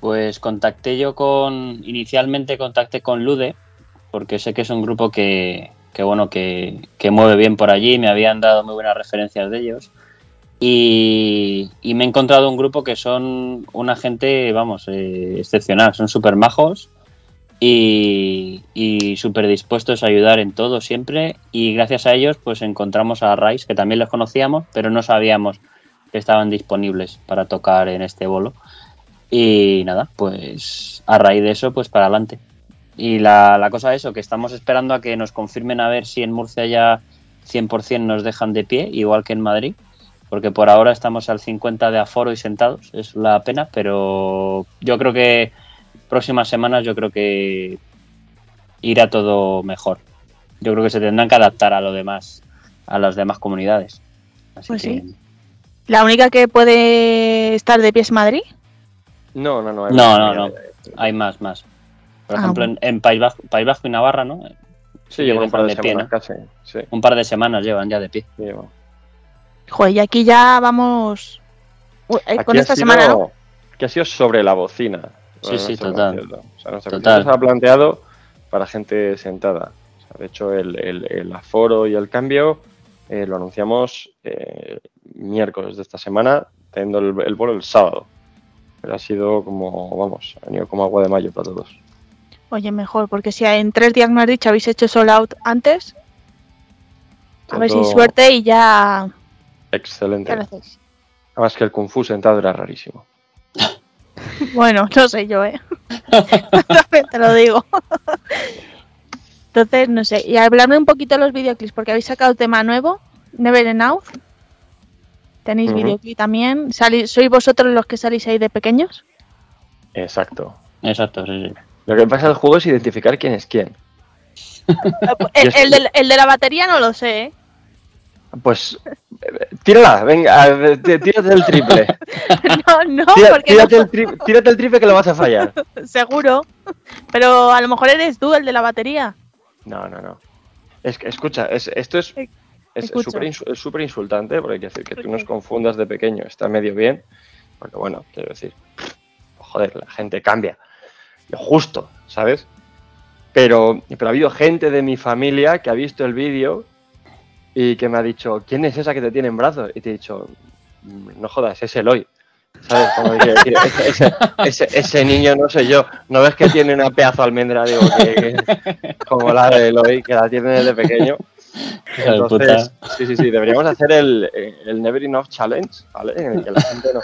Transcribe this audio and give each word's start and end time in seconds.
Pues 0.00 0.40
contacté 0.40 0.98
yo 0.98 1.14
con. 1.14 1.80
Inicialmente 1.84 2.58
contacté 2.58 3.00
con 3.00 3.24
Lude, 3.24 3.54
porque 4.10 4.38
sé 4.38 4.52
que 4.52 4.62
es 4.62 4.70
un 4.70 4.82
grupo 4.82 5.10
que, 5.10 5.70
que 5.94 6.02
bueno, 6.02 6.28
que, 6.28 6.80
que 6.98 7.10
mueve 7.10 7.36
bien 7.36 7.56
por 7.56 7.70
allí, 7.70 7.98
me 7.98 8.08
habían 8.08 8.40
dado 8.40 8.64
muy 8.64 8.74
buenas 8.74 8.96
referencias 8.96 9.50
de 9.50 9.60
ellos. 9.60 9.90
Y, 10.60 11.70
y 11.82 11.94
me 11.94 12.04
he 12.04 12.08
encontrado 12.08 12.50
un 12.50 12.56
grupo 12.56 12.84
que 12.84 12.96
son 12.96 13.66
una 13.72 13.96
gente, 13.96 14.52
vamos, 14.52 14.88
eh, 14.88 15.36
excepcional, 15.38 15.94
son 15.94 16.08
súper 16.08 16.36
majos 16.36 16.90
y, 17.60 18.62
y 18.74 19.16
súper 19.16 19.46
dispuestos 19.46 20.02
a 20.02 20.08
ayudar 20.08 20.38
en 20.38 20.52
todo 20.52 20.80
siempre. 20.80 21.36
Y 21.52 21.74
gracias 21.74 22.06
a 22.06 22.14
ellos, 22.14 22.38
pues 22.42 22.62
encontramos 22.62 23.22
a 23.22 23.36
Rice, 23.36 23.66
que 23.66 23.74
también 23.74 23.98
los 23.98 24.08
conocíamos, 24.08 24.64
pero 24.72 24.90
no 24.90 25.02
sabíamos 25.02 25.60
que 26.12 26.18
estaban 26.18 26.50
disponibles 26.50 27.20
para 27.26 27.46
tocar 27.46 27.88
en 27.88 28.02
este 28.02 28.26
bolo. 28.26 28.52
Y 29.30 29.82
nada, 29.84 30.08
pues 30.16 31.02
a 31.06 31.18
raíz 31.18 31.42
de 31.42 31.50
eso, 31.50 31.72
pues 31.72 31.88
para 31.88 32.06
adelante. 32.06 32.38
Y 32.96 33.18
la, 33.18 33.58
la 33.58 33.70
cosa 33.70 33.94
es 33.94 34.02
eso, 34.02 34.12
que 34.12 34.20
estamos 34.20 34.52
esperando 34.52 34.94
a 34.94 35.00
que 35.00 35.16
nos 35.16 35.32
confirmen 35.32 35.80
a 35.80 35.88
ver 35.88 36.06
si 36.06 36.22
en 36.22 36.32
Murcia 36.32 36.66
ya 36.66 37.00
100% 37.48 38.00
nos 38.00 38.22
dejan 38.22 38.52
de 38.52 38.64
pie, 38.64 38.88
igual 38.92 39.24
que 39.24 39.32
en 39.32 39.40
Madrid, 39.40 39.74
porque 40.28 40.50
por 40.50 40.70
ahora 40.70 40.92
estamos 40.92 41.28
al 41.28 41.40
50 41.40 41.90
de 41.90 41.98
aforo 41.98 42.30
y 42.32 42.36
sentados, 42.36 42.90
es 42.92 43.16
la 43.16 43.40
pena, 43.42 43.68
pero 43.72 44.66
yo 44.80 44.98
creo 44.98 45.12
que 45.12 45.52
próximas 46.08 46.48
semanas 46.48 46.84
yo 46.84 46.94
creo 46.94 47.10
que 47.10 47.78
irá 48.80 49.10
todo 49.10 49.62
mejor. 49.62 49.98
Yo 50.60 50.72
creo 50.72 50.84
que 50.84 50.90
se 50.90 51.00
tendrán 51.00 51.28
que 51.28 51.34
adaptar 51.34 51.72
a 51.74 51.80
lo 51.80 51.92
demás, 51.92 52.42
a 52.86 52.98
las 52.98 53.16
demás 53.16 53.38
comunidades. 53.38 54.00
Así 54.54 54.68
Pues 54.68 54.82
que 54.82 55.00
sí. 55.00 55.14
¿La 55.88 56.04
única 56.04 56.30
que 56.30 56.48
puede 56.48 57.54
estar 57.54 57.80
de 57.80 57.92
pie 57.92 58.02
es 58.02 58.12
Madrid? 58.12 58.42
No, 59.34 59.60
no, 59.62 59.72
no. 59.72 59.86
hay 59.86 59.92
No, 59.92 60.02
más 60.04 60.18
no, 60.18 60.34
comunidad. 60.34 60.62
hay 60.96 61.12
más, 61.12 61.40
más. 61.40 61.64
Por 62.26 62.36
Ah, 62.36 62.40
ejemplo, 62.40 62.64
bueno. 62.64 62.78
en, 62.80 62.88
en 62.96 63.00
País, 63.00 63.20
Bajo, 63.20 63.42
País 63.50 63.66
Bajo 63.66 63.86
y 63.86 63.90
Navarra, 63.90 64.24
¿no? 64.24 64.42
Sí, 65.08 65.22
llevo 65.24 65.42
un 65.44 65.50
par 65.50 65.62
de 65.62 65.74
de 65.74 65.76
pie, 65.82 65.90
semanas 65.90 66.10
¿no? 66.12 66.18
casi. 66.18 66.32
Sí, 66.64 66.78
Un 66.90 67.00
par 67.00 67.14
de 67.14 67.24
semanas 67.24 67.64
llevan 67.64 67.88
ya 67.90 68.00
de 68.00 68.08
pie. 68.08 68.24
llevo. 68.38 68.70
Joder, 69.70 69.92
y 69.94 69.98
aquí 69.98 70.24
ya 70.24 70.58
vamos 70.60 71.40
Uy, 72.08 72.18
eh, 72.26 72.34
Aquí 72.34 72.44
con 72.44 72.56
esta 72.56 72.74
sido- 72.76 72.86
semana, 72.92 73.08
¿no? 73.08 73.30
Que 73.78 73.86
ha 73.86 73.88
sido 73.88 74.04
sobre 74.04 74.42
la 74.42 74.52
bocina. 74.54 75.00
Sí, 75.40 75.58
sí, 75.58 75.76
total. 75.76 76.20
O 76.20 76.80
sea, 76.80 76.90
Total. 76.90 77.22
se 77.24 77.30
ha 77.30 77.36
planteado 77.38 78.02
para 78.50 78.66
gente 78.66 79.16
sentada. 79.18 79.72
O 79.98 80.00
sea, 80.00 80.18
de 80.18 80.26
hecho, 80.26 80.52
el, 80.54 80.78
el- 80.78 81.06
el 81.10 81.32
aforo 81.34 81.86
y 81.86 81.94
el 81.94 82.08
cambio 82.08 82.60
eh, 83.08 83.26
lo 83.26 83.36
anunciamos 83.36 84.08
eh, 84.22 84.80
miércoles 85.14 85.76
de 85.76 85.82
esta 85.82 85.98
semana, 85.98 86.46
teniendo 86.70 86.98
el, 86.98 87.14
el 87.26 87.34
vuelo 87.34 87.52
el 87.54 87.62
sábado. 87.62 88.06
Pero 88.80 88.94
ha 88.94 88.98
sido 88.98 89.42
como, 89.44 89.94
vamos, 89.96 90.36
ha 90.42 90.46
venido 90.46 90.66
como 90.66 90.84
agua 90.84 91.02
de 91.02 91.08
mayo 91.08 91.32
para 91.32 91.44
todos. 91.44 91.78
Oye, 92.50 92.70
mejor, 92.72 93.08
porque 93.08 93.32
si 93.32 93.44
en 93.44 93.72
tres 93.72 93.92
días 93.92 94.08
me 94.10 94.20
has 94.20 94.26
dicho 94.28 94.48
habéis 94.48 94.68
hecho 94.68 94.86
sold 94.86 95.10
out 95.10 95.34
antes, 95.44 95.94
a 97.50 97.58
ver 97.58 97.70
si 97.70 97.84
suerte 97.84 98.30
y 98.32 98.42
ya, 98.42 99.08
Excelente. 99.72 100.30
ya 100.30 100.36
lo 100.36 100.42
hacéis. 100.42 100.78
Además 101.34 101.56
que 101.56 101.64
el 101.64 101.72
Kung 101.72 101.88
Fu 101.88 102.04
sentado 102.04 102.38
era 102.38 102.52
rarísimo. 102.52 103.04
Bueno, 104.52 104.88
no 104.94 105.08
sé 105.08 105.26
yo, 105.26 105.44
¿eh? 105.44 105.60
Te 107.10 107.18
lo 107.18 107.34
digo. 107.34 107.64
Entonces, 109.48 109.88
no 109.88 110.04
sé. 110.04 110.22
Y 110.26 110.36
hablarme 110.36 110.78
un 110.78 110.84
poquito 110.84 111.16
de 111.16 111.20
los 111.20 111.32
videoclips, 111.32 111.72
porque 111.72 111.90
habéis 111.90 112.04
sacado 112.04 112.34
tema 112.36 112.62
nuevo, 112.62 113.00
Never 113.32 113.66
Enough. 113.66 114.04
Tenéis 115.44 115.70
Ujú. 115.72 115.78
videoclip 115.82 116.16
también. 116.16 116.72
Salí- 116.72 117.06
¿Sois 117.08 117.28
vosotros 117.28 117.72
los 117.72 117.86
que 117.86 117.96
salís 117.96 118.26
ahí 118.28 118.38
de 118.38 118.48
pequeños? 118.50 119.04
Exacto. 119.94 120.54
Exacto, 120.82 121.24
sí, 121.26 121.48
sí. 121.48 121.54
Lo 121.86 121.96
que 121.96 122.06
pasa 122.06 122.26
del 122.28 122.36
juego 122.36 122.56
es 122.56 122.66
identificar 122.66 123.18
quién 123.18 123.34
es 123.34 123.46
quién. 123.46 123.76
El, 125.34 125.70
de, 125.70 125.90
el 125.92 126.08
de 126.08 126.16
la 126.16 126.24
batería 126.26 126.66
no 126.66 126.80
lo 126.80 126.92
sé, 126.94 127.24
¿eh? 127.24 127.32
Pues 128.42 128.78
tírala, 129.62 130.02
venga, 130.04 130.46
tí- 130.82 130.98
tírate 130.98 131.32
el 131.32 131.44
triple. 131.44 131.86
No, 132.66 132.82
no, 132.84 133.14
Tira- 133.14 133.30
porque 133.30 133.52
tírate, 133.52 133.76
no, 133.76 133.82
el 133.82 133.90
tri- 133.90 134.24
tírate 134.24 134.50
el 134.50 134.56
triple 134.56 134.80
que 134.80 134.86
lo 134.86 134.94
vas 134.94 135.06
a 135.06 135.14
fallar. 135.14 135.52
seguro. 135.84 136.40
Pero 137.12 137.52
a 137.52 137.60
lo 137.60 137.68
mejor 137.68 137.90
eres 137.90 138.18
tú 138.18 138.34
el 138.34 138.44
de 138.44 138.52
la 138.52 138.60
batería. 138.62 139.14
No, 139.66 139.86
no, 139.88 140.00
no. 140.00 140.18
Es 140.82 140.98
que, 140.98 141.08
escucha, 141.08 141.46
es- 141.46 141.68
esto 141.74 141.98
es 141.98 142.14
súper 143.54 143.80
es 143.82 143.88
insultante 143.88 144.40
porque 144.40 144.54
hay 144.54 144.60
que 144.60 144.66
decir 144.66 144.84
que 144.84 144.94
¿Por 144.96 145.04
tú 145.04 145.10
nos 145.10 145.24
confundas 145.24 145.76
de 145.76 145.86
pequeño 145.86 146.24
está 146.26 146.48
medio 146.48 146.74
bien. 146.74 147.04
Porque 147.58 147.76
bueno, 147.76 148.04
quiero 148.12 148.30
decir, 148.30 148.52
joder, 149.38 149.76
la 149.76 149.86
gente 149.90 150.20
cambia. 150.22 150.58
Justo, 151.32 151.88
¿sabes? 152.06 152.46
Pero, 153.32 153.82
pero 153.88 154.06
ha 154.06 154.10
habido 154.10 154.30
gente 154.30 154.70
de 154.70 154.82
mi 154.82 154.96
familia 154.96 155.58
que 155.58 155.70
ha 155.70 155.74
visto 155.74 156.04
el 156.04 156.14
vídeo 156.14 156.64
y 157.54 157.76
que 157.76 157.88
me 157.88 157.98
ha 157.98 158.02
dicho, 158.02 158.44
¿quién 158.46 158.64
es 158.64 158.76
esa 158.76 158.94
que 158.94 159.00
te 159.00 159.10
tiene 159.10 159.28
en 159.28 159.36
brazos? 159.36 159.70
Y 159.74 159.80
te 159.80 159.90
he 159.90 159.92
dicho, 159.94 160.28
"Mm, 160.82 161.20
no 161.20 161.28
jodas, 161.28 161.62
es 161.62 161.74
Eloy. 161.76 162.06
¿Sabes? 162.68 162.88
Como 162.96 163.12
decir, 163.14 163.54
ese, 164.44 164.68
ese- 164.72 165.04
niño 165.04 165.34
no 165.34 165.48
sé 165.48 165.66
yo. 165.66 165.84
¿No 166.08 166.22
ves 166.22 166.36
que 166.36 166.48
tiene 166.48 166.72
una 166.72 166.90
pedazo 166.90 167.22
de 167.22 167.26
almendra? 167.28 167.64
Digo, 167.64 167.80
que, 167.98 168.14
que- 168.14 168.96
como 169.08 169.32
la 169.32 169.50
de 169.50 169.68
Eloy, 169.68 170.02
que 170.02 170.14
la 170.14 170.28
tiene 170.30 170.50
desde 170.50 170.72
pequeño. 170.74 171.16
Entonces, 171.98 172.70
sí, 172.96 173.06
sí, 173.06 173.16
sí, 173.16 173.30
deberíamos 173.30 173.66
hacer 173.66 173.90
el, 173.92 174.30
el 174.66 174.80
Never 174.82 175.02
Enough 175.04 175.28
Challenge, 175.28 175.68
¿vale? 175.92 176.12
En 176.16 176.32
el 176.38 176.44
que 176.44 176.50
la 176.52 176.60
gente 176.60 176.88
no, 176.94 177.00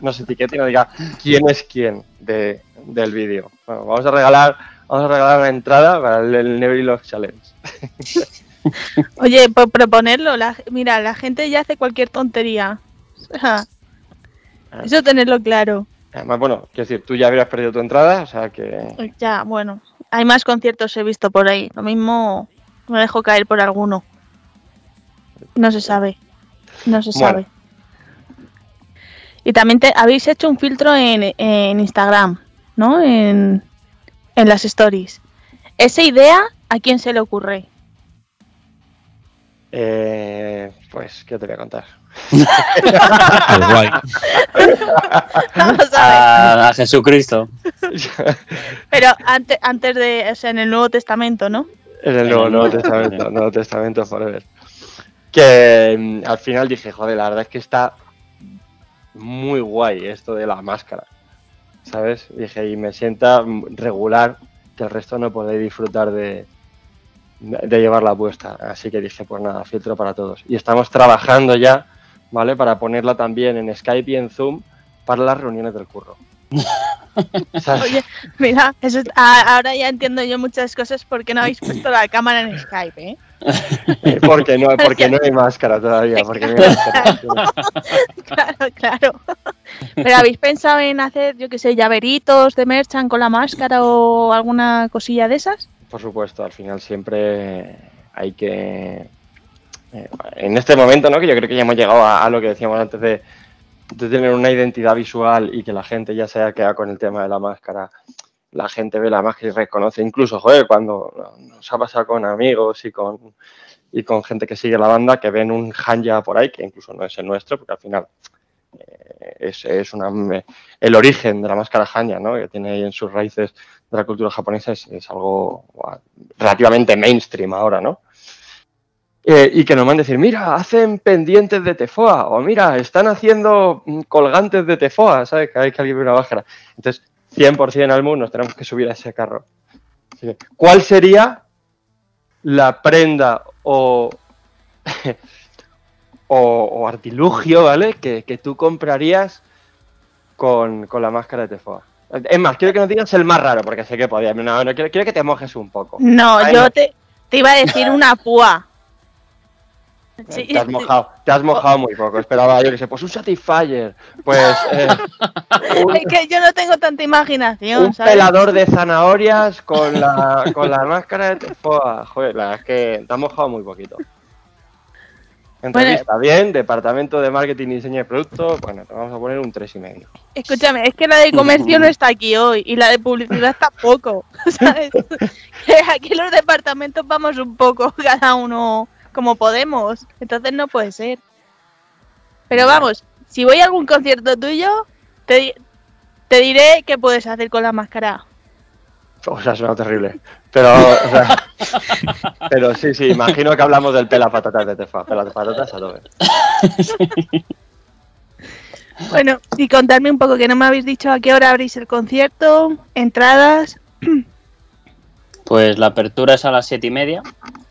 nos 0.00 0.18
etiquete 0.20 0.56
y 0.56 0.58
nos 0.58 0.66
diga 0.68 0.88
quién 1.22 1.48
es 1.48 1.62
quién 1.62 2.02
de, 2.20 2.60
del 2.86 3.12
vídeo. 3.12 3.50
Bueno, 3.66 3.84
vamos 3.86 4.06
a 4.06 4.10
regalar, 4.10 4.56
vamos 4.88 5.04
a 5.04 5.08
regalar 5.08 5.38
una 5.40 5.48
entrada 5.48 6.00
para 6.00 6.20
el, 6.20 6.34
el 6.34 6.60
Never 6.60 6.78
Enough 6.78 7.02
Challenge. 7.02 7.38
Oye, 9.16 9.48
por 9.50 9.70
proponerlo, 9.70 10.36
la, 10.36 10.56
mira, 10.70 11.00
la 11.00 11.14
gente 11.14 11.50
ya 11.50 11.60
hace 11.60 11.76
cualquier 11.76 12.08
tontería. 12.08 12.78
Sea, 13.30 13.64
Eso 14.84 15.02
tenerlo 15.02 15.40
claro. 15.40 15.86
Además, 16.12 16.38
bueno, 16.38 16.68
quiero 16.72 16.88
decir, 16.88 17.04
tú 17.04 17.16
ya 17.16 17.26
habrías 17.26 17.48
perdido 17.48 17.72
tu 17.72 17.80
entrada, 17.80 18.22
o 18.22 18.26
sea 18.26 18.50
que 18.50 19.12
Ya, 19.18 19.42
bueno. 19.42 19.80
Hay 20.10 20.24
más 20.24 20.44
conciertos 20.44 20.96
he 20.96 21.02
visto 21.02 21.30
por 21.30 21.48
ahí. 21.48 21.70
Lo 21.74 21.82
mismo 21.82 22.48
me 22.86 23.00
dejo 23.00 23.22
caer 23.22 23.46
por 23.46 23.60
alguno. 23.60 24.04
No 25.56 25.70
se 25.72 25.80
sabe. 25.80 26.16
No 26.86 27.02
se 27.02 27.10
Bueno. 27.18 27.28
sabe. 27.28 27.46
Y 29.42 29.52
también 29.52 29.80
te, 29.80 29.92
habéis 29.94 30.26
hecho 30.28 30.48
un 30.48 30.58
filtro 30.58 30.94
en, 30.94 31.34
en 31.36 31.80
Instagram, 31.80 32.38
¿no? 32.76 33.00
En, 33.00 33.62
en 34.36 34.48
las 34.48 34.64
stories. 34.64 35.20
¿Esa 35.78 36.02
idea 36.02 36.40
a 36.68 36.78
quién 36.80 36.98
se 36.98 37.12
le 37.12 37.20
ocurre? 37.20 37.68
eh, 39.76 40.70
pues, 40.92 41.24
¿qué 41.24 41.36
te 41.36 41.46
voy 41.46 41.54
a 41.54 41.58
contar? 41.58 41.84
Pues 42.30 43.68
guay. 43.68 43.90
Vamos 45.56 45.92
a 45.92 46.54
ver. 46.54 46.64
A, 46.64 46.72
Jesucristo. 46.74 47.48
Pero 48.90 49.08
antes, 49.26 49.58
antes 49.60 49.96
de, 49.96 50.28
o 50.30 50.34
sea, 50.36 50.50
en 50.50 50.58
el 50.60 50.70
Nuevo 50.70 50.90
Testamento, 50.90 51.48
¿no? 51.48 51.66
En 52.04 52.16
el 52.16 52.28
Nuevo, 52.28 52.48
Nuevo 52.50 52.70
Testamento. 52.70 53.30
Nuevo 53.30 53.50
Testamento 53.50 54.06
Forever. 54.06 54.44
Que 55.32 55.96
mm, 55.98 56.22
al 56.24 56.38
final 56.38 56.68
dije, 56.68 56.92
joder, 56.92 57.16
la 57.16 57.24
verdad 57.24 57.42
es 57.42 57.48
que 57.48 57.58
está 57.58 57.94
muy 59.14 59.58
guay 59.58 60.06
esto 60.06 60.36
de 60.36 60.46
la 60.46 60.62
máscara. 60.62 61.04
¿Sabes? 61.84 62.26
Dije, 62.30 62.70
y 62.70 62.76
me 62.76 62.92
sienta 62.92 63.44
regular 63.70 64.38
que 64.76 64.84
el 64.84 64.90
resto 64.90 65.18
no 65.18 65.32
podéis 65.32 65.60
disfrutar 65.60 66.10
de, 66.10 66.46
de 67.40 67.80
llevarla 67.80 68.14
puesta. 68.14 68.56
Así 68.60 68.90
que 68.90 69.00
dije, 69.00 69.24
pues 69.24 69.42
nada, 69.42 69.64
filtro 69.64 69.96
para 69.96 70.14
todos. 70.14 70.42
Y 70.48 70.56
estamos 70.56 70.90
trabajando 70.90 71.56
ya, 71.56 71.86
¿vale? 72.30 72.56
Para 72.56 72.78
ponerla 72.78 73.16
también 73.16 73.56
en 73.56 73.74
Skype 73.74 74.10
y 74.10 74.16
en 74.16 74.30
Zoom 74.30 74.62
para 75.04 75.22
las 75.22 75.40
reuniones 75.40 75.74
del 75.74 75.86
curro. 75.86 76.16
Oye, 77.82 78.04
mira, 78.38 78.74
eso 78.80 79.00
ahora 79.14 79.74
ya 79.74 79.88
entiendo 79.88 80.22
yo 80.24 80.38
muchas 80.38 80.74
cosas 80.74 81.04
porque 81.04 81.34
no 81.34 81.40
habéis 81.40 81.60
puesto 81.60 81.90
la 81.90 82.08
cámara 82.08 82.42
en 82.42 82.58
Skype, 82.58 83.10
¿eh? 83.10 83.18
Porque 84.26 84.58
no, 84.58 84.68
porque 84.84 85.08
no 85.08 85.18
hay 85.22 85.30
máscara 85.30 85.80
todavía. 85.80 86.18
Porque 86.24 86.46
no 86.46 86.62
hay 86.62 86.68
máscara. 86.68 87.20
Claro, 88.24 88.72
claro. 88.74 89.20
Pero 89.94 90.16
habéis 90.16 90.38
pensado 90.38 90.80
en 90.80 91.00
hacer, 91.00 91.36
yo 91.36 91.48
qué 91.48 91.58
sé, 91.58 91.74
llaveritos 91.76 92.54
de 92.54 92.66
merchan 92.66 93.08
con 93.08 93.20
la 93.20 93.28
máscara 93.28 93.84
o 93.84 94.32
alguna 94.32 94.88
cosilla 94.90 95.28
de 95.28 95.36
esas? 95.36 95.68
Por 95.90 96.00
supuesto, 96.00 96.42
al 96.44 96.52
final 96.52 96.80
siempre 96.80 97.76
hay 98.14 98.32
que. 98.32 99.08
eh, 99.92 100.08
en 100.36 100.56
este 100.56 100.76
momento, 100.76 101.10
¿no? 101.10 101.20
Que 101.20 101.26
yo 101.26 101.36
creo 101.36 101.48
que 101.48 101.54
ya 101.56 101.62
hemos 101.62 101.76
llegado 101.76 102.02
a, 102.02 102.24
a 102.24 102.30
lo 102.30 102.40
que 102.40 102.48
decíamos 102.48 102.80
antes 102.80 103.00
de, 103.00 103.22
de 103.94 104.08
tener 104.08 104.32
una 104.32 104.50
identidad 104.50 104.94
visual 104.94 105.50
y 105.52 105.62
que 105.62 105.72
la 105.72 105.84
gente 105.84 106.14
ya 106.14 106.26
se 106.28 106.40
haya 106.40 106.52
quedado 106.52 106.74
con 106.74 106.90
el 106.90 106.98
tema 106.98 107.22
de 107.22 107.28
la 107.28 107.38
máscara. 107.38 107.90
La 108.54 108.68
gente 108.68 109.00
ve 109.00 109.10
la 109.10 109.20
máscara 109.20 109.48
y 109.48 109.50
reconoce, 109.50 110.00
incluso, 110.00 110.40
cuando 110.68 111.34
nos 111.38 111.72
ha 111.72 111.78
pasado 111.78 112.06
con 112.06 112.24
amigos 112.24 112.84
y 112.84 112.92
con, 112.92 113.34
y 113.90 114.04
con 114.04 114.22
gente 114.22 114.46
que 114.46 114.54
sigue 114.54 114.78
la 114.78 114.86
banda, 114.86 115.18
que 115.18 115.30
ven 115.30 115.50
un 115.50 115.72
Hanya 115.86 116.22
por 116.22 116.38
ahí, 116.38 116.50
que 116.50 116.64
incluso 116.64 116.92
no 116.92 117.04
es 117.04 117.18
el 117.18 117.26
nuestro, 117.26 117.58
porque 117.58 117.72
al 117.72 117.78
final 117.78 118.06
eh, 118.78 119.36
es, 119.40 119.64
es 119.64 119.92
una, 119.92 120.42
el 120.80 120.94
origen 120.94 121.42
de 121.42 121.48
la 121.48 121.56
máscara 121.56 121.88
Hanya, 121.92 122.20
¿no? 122.20 122.34
que 122.34 122.46
tiene 122.46 122.70
ahí 122.70 122.82
en 122.84 122.92
sus 122.92 123.12
raíces 123.12 123.54
de 123.90 123.96
la 123.96 124.04
cultura 124.04 124.30
japonesa, 124.30 124.70
es, 124.72 125.10
algo 125.10 125.64
relativamente 126.38 126.96
mainstream 126.96 127.54
ahora, 127.54 127.80
¿no? 127.80 128.00
Eh, 129.26 129.50
y 129.54 129.64
que 129.64 129.74
nos 129.74 129.86
van 129.86 129.96
a 129.96 130.02
decir, 130.02 130.18
mira, 130.18 130.54
hacen 130.54 130.98
pendientes 130.98 131.64
de 131.64 131.74
tefoa, 131.74 132.28
o 132.28 132.40
mira, 132.40 132.76
están 132.76 133.06
haciendo 133.06 133.82
mm, 133.86 134.02
colgantes 134.02 134.66
de 134.66 134.76
tefoa, 134.76 135.24
¿sabes? 135.24 135.50
Cada 135.50 135.64
vez 135.64 135.74
que 135.74 135.80
alguien 135.80 135.96
una 135.96 136.12
máscara. 136.12 136.44
Entonces, 136.76 137.02
100% 137.36 137.92
al 137.92 138.02
mundo 138.02 138.24
nos 138.24 138.32
tenemos 138.32 138.54
que 138.54 138.64
subir 138.64 138.88
a 138.88 138.92
ese 138.92 139.12
carro. 139.12 139.44
Así 140.12 140.26
que, 140.26 140.36
¿Cuál 140.56 140.82
sería 140.82 141.42
la 142.42 142.82
prenda 142.82 143.42
o, 143.62 144.10
o, 146.28 146.38
o 146.38 146.88
artilugio, 146.88 147.64
¿vale? 147.64 147.94
Que, 147.94 148.22
que 148.22 148.38
tú 148.38 148.56
comprarías 148.56 149.42
con, 150.36 150.86
con 150.86 151.02
la 151.02 151.10
máscara 151.10 151.42
de 151.44 151.56
tefoa. 151.56 151.82
Es 152.24 152.38
más, 152.38 152.56
quiero 152.56 152.72
que 152.72 152.80
nos 152.80 152.88
digas 152.88 153.12
el 153.14 153.24
más 153.24 153.40
raro, 153.40 153.62
porque 153.62 153.84
sé 153.84 153.96
que 153.96 154.08
podía. 154.08 154.32
No, 154.34 154.64
no, 154.64 154.74
quiero, 154.74 154.90
quiero 154.90 155.04
que 155.04 155.12
te 155.12 155.22
mojes 155.22 155.56
un 155.56 155.70
poco. 155.70 155.96
No, 156.00 156.40
yo 156.52 156.62
no. 156.62 156.70
te, 156.70 156.94
te 157.28 157.38
iba 157.38 157.50
a 157.50 157.56
decir 157.56 157.90
una 157.90 158.14
púa. 158.14 158.68
Sí, 160.28 160.46
Te 160.46 160.58
has 160.58 160.68
mojado, 160.68 161.10
te 161.24 161.32
has 161.32 161.42
mojado 161.42 161.78
muy 161.78 161.94
poco. 161.96 162.20
Esperaba 162.20 162.62
yo 162.62 162.70
que 162.70 162.78
se 162.78 162.86
pues 162.86 163.02
un 163.02 163.08
Satisfyer. 163.08 163.96
Pues 164.22 164.56
eh, 164.72 164.88
un, 165.84 165.96
Es 165.96 166.04
que 166.08 166.28
yo 166.28 166.40
no 166.40 166.52
tengo 166.52 166.76
tanta 166.78 167.02
imaginación, 167.02 167.86
un 167.86 167.94
¿sabes? 167.94 168.12
pelador 168.12 168.52
de 168.52 168.64
zanahorias 168.64 169.60
con 169.62 170.00
la, 170.00 170.44
con 170.54 170.70
la 170.70 170.84
máscara 170.84 171.30
de 171.30 171.36
tefoa. 171.36 172.06
Joder, 172.06 172.36
la 172.36 172.44
verdad 172.44 172.60
es 172.60 172.64
que 172.64 173.04
te 173.06 173.12
has 173.12 173.18
mojado 173.18 173.48
muy 173.48 173.62
poquito. 173.64 173.96
Entrevista, 175.64 176.18
bien, 176.18 176.52
departamento 176.52 177.22
de 177.22 177.30
marketing 177.30 177.68
y 177.68 177.74
diseño 177.76 177.96
de 177.96 178.04
producto, 178.04 178.58
bueno, 178.58 178.84
te 178.84 178.92
vamos 178.92 179.14
a 179.14 179.18
poner 179.18 179.38
un 179.38 179.50
tres 179.50 179.74
y 179.74 179.78
medio. 179.78 180.10
Escúchame, 180.34 180.86
es 180.86 180.94
que 180.94 181.08
la 181.08 181.16
de 181.16 181.32
comercio 181.32 181.78
no 181.78 181.86
está 181.86 182.08
aquí 182.08 182.36
hoy 182.36 182.62
y 182.66 182.76
la 182.76 182.90
de 182.90 182.98
publicidad 182.98 183.56
tampoco, 183.58 184.26
¿sabes? 184.58 184.90
Que 185.64 185.76
aquí 185.90 186.10
los 186.14 186.30
departamentos 186.30 187.06
vamos 187.06 187.38
un 187.38 187.56
poco 187.56 187.92
cada 187.92 188.34
uno 188.34 188.88
como 189.14 189.36
podemos, 189.36 190.06
entonces 190.20 190.52
no 190.52 190.68
puede 190.68 190.92
ser. 190.92 191.18
Pero 192.48 192.66
vamos, 192.66 193.04
si 193.28 193.44
voy 193.44 193.60
a 193.60 193.64
algún 193.64 193.86
concierto 193.86 194.36
tuyo, 194.36 194.86
te, 195.24 195.54
te 196.28 196.40
diré 196.40 196.84
qué 196.86 196.98
puedes 196.98 197.26
hacer 197.26 197.48
con 197.48 197.62
la 197.62 197.72
máscara. 197.72 198.26
O 199.26 199.40
sea, 199.40 199.56
suena 199.56 199.74
terrible. 199.74 200.20
Pero, 200.50 200.68
o 200.70 201.10
sea, 201.10 201.44
pero 202.50 202.74
sí, 202.74 202.92
sí, 202.92 203.06
imagino 203.06 203.56
que 203.56 203.62
hablamos 203.62 203.94
del 203.94 204.06
pela 204.06 204.30
patatas 204.30 204.66
de 204.66 204.76
tefa. 204.76 205.04
Pela 205.04 205.24
patatas 205.24 205.72
a 205.72 205.78
tope. 205.78 206.00
Bueno, 209.10 209.40
y 209.56 209.66
contarme 209.68 210.10
un 210.10 210.18
poco 210.18 210.36
que 210.36 210.46
no 210.46 210.54
me 210.54 210.66
habéis 210.66 210.84
dicho 210.84 211.10
a 211.10 211.18
qué 211.18 211.34
hora 211.34 211.50
abrís 211.50 211.76
el 211.76 211.86
concierto, 211.86 212.78
entradas. 212.94 213.80
Pues 215.44 215.78
la 215.78 215.86
apertura 215.86 216.34
es 216.34 216.44
a 216.44 216.52
las 216.52 216.66
siete 216.66 216.86
y 216.86 216.90
media, 216.90 217.22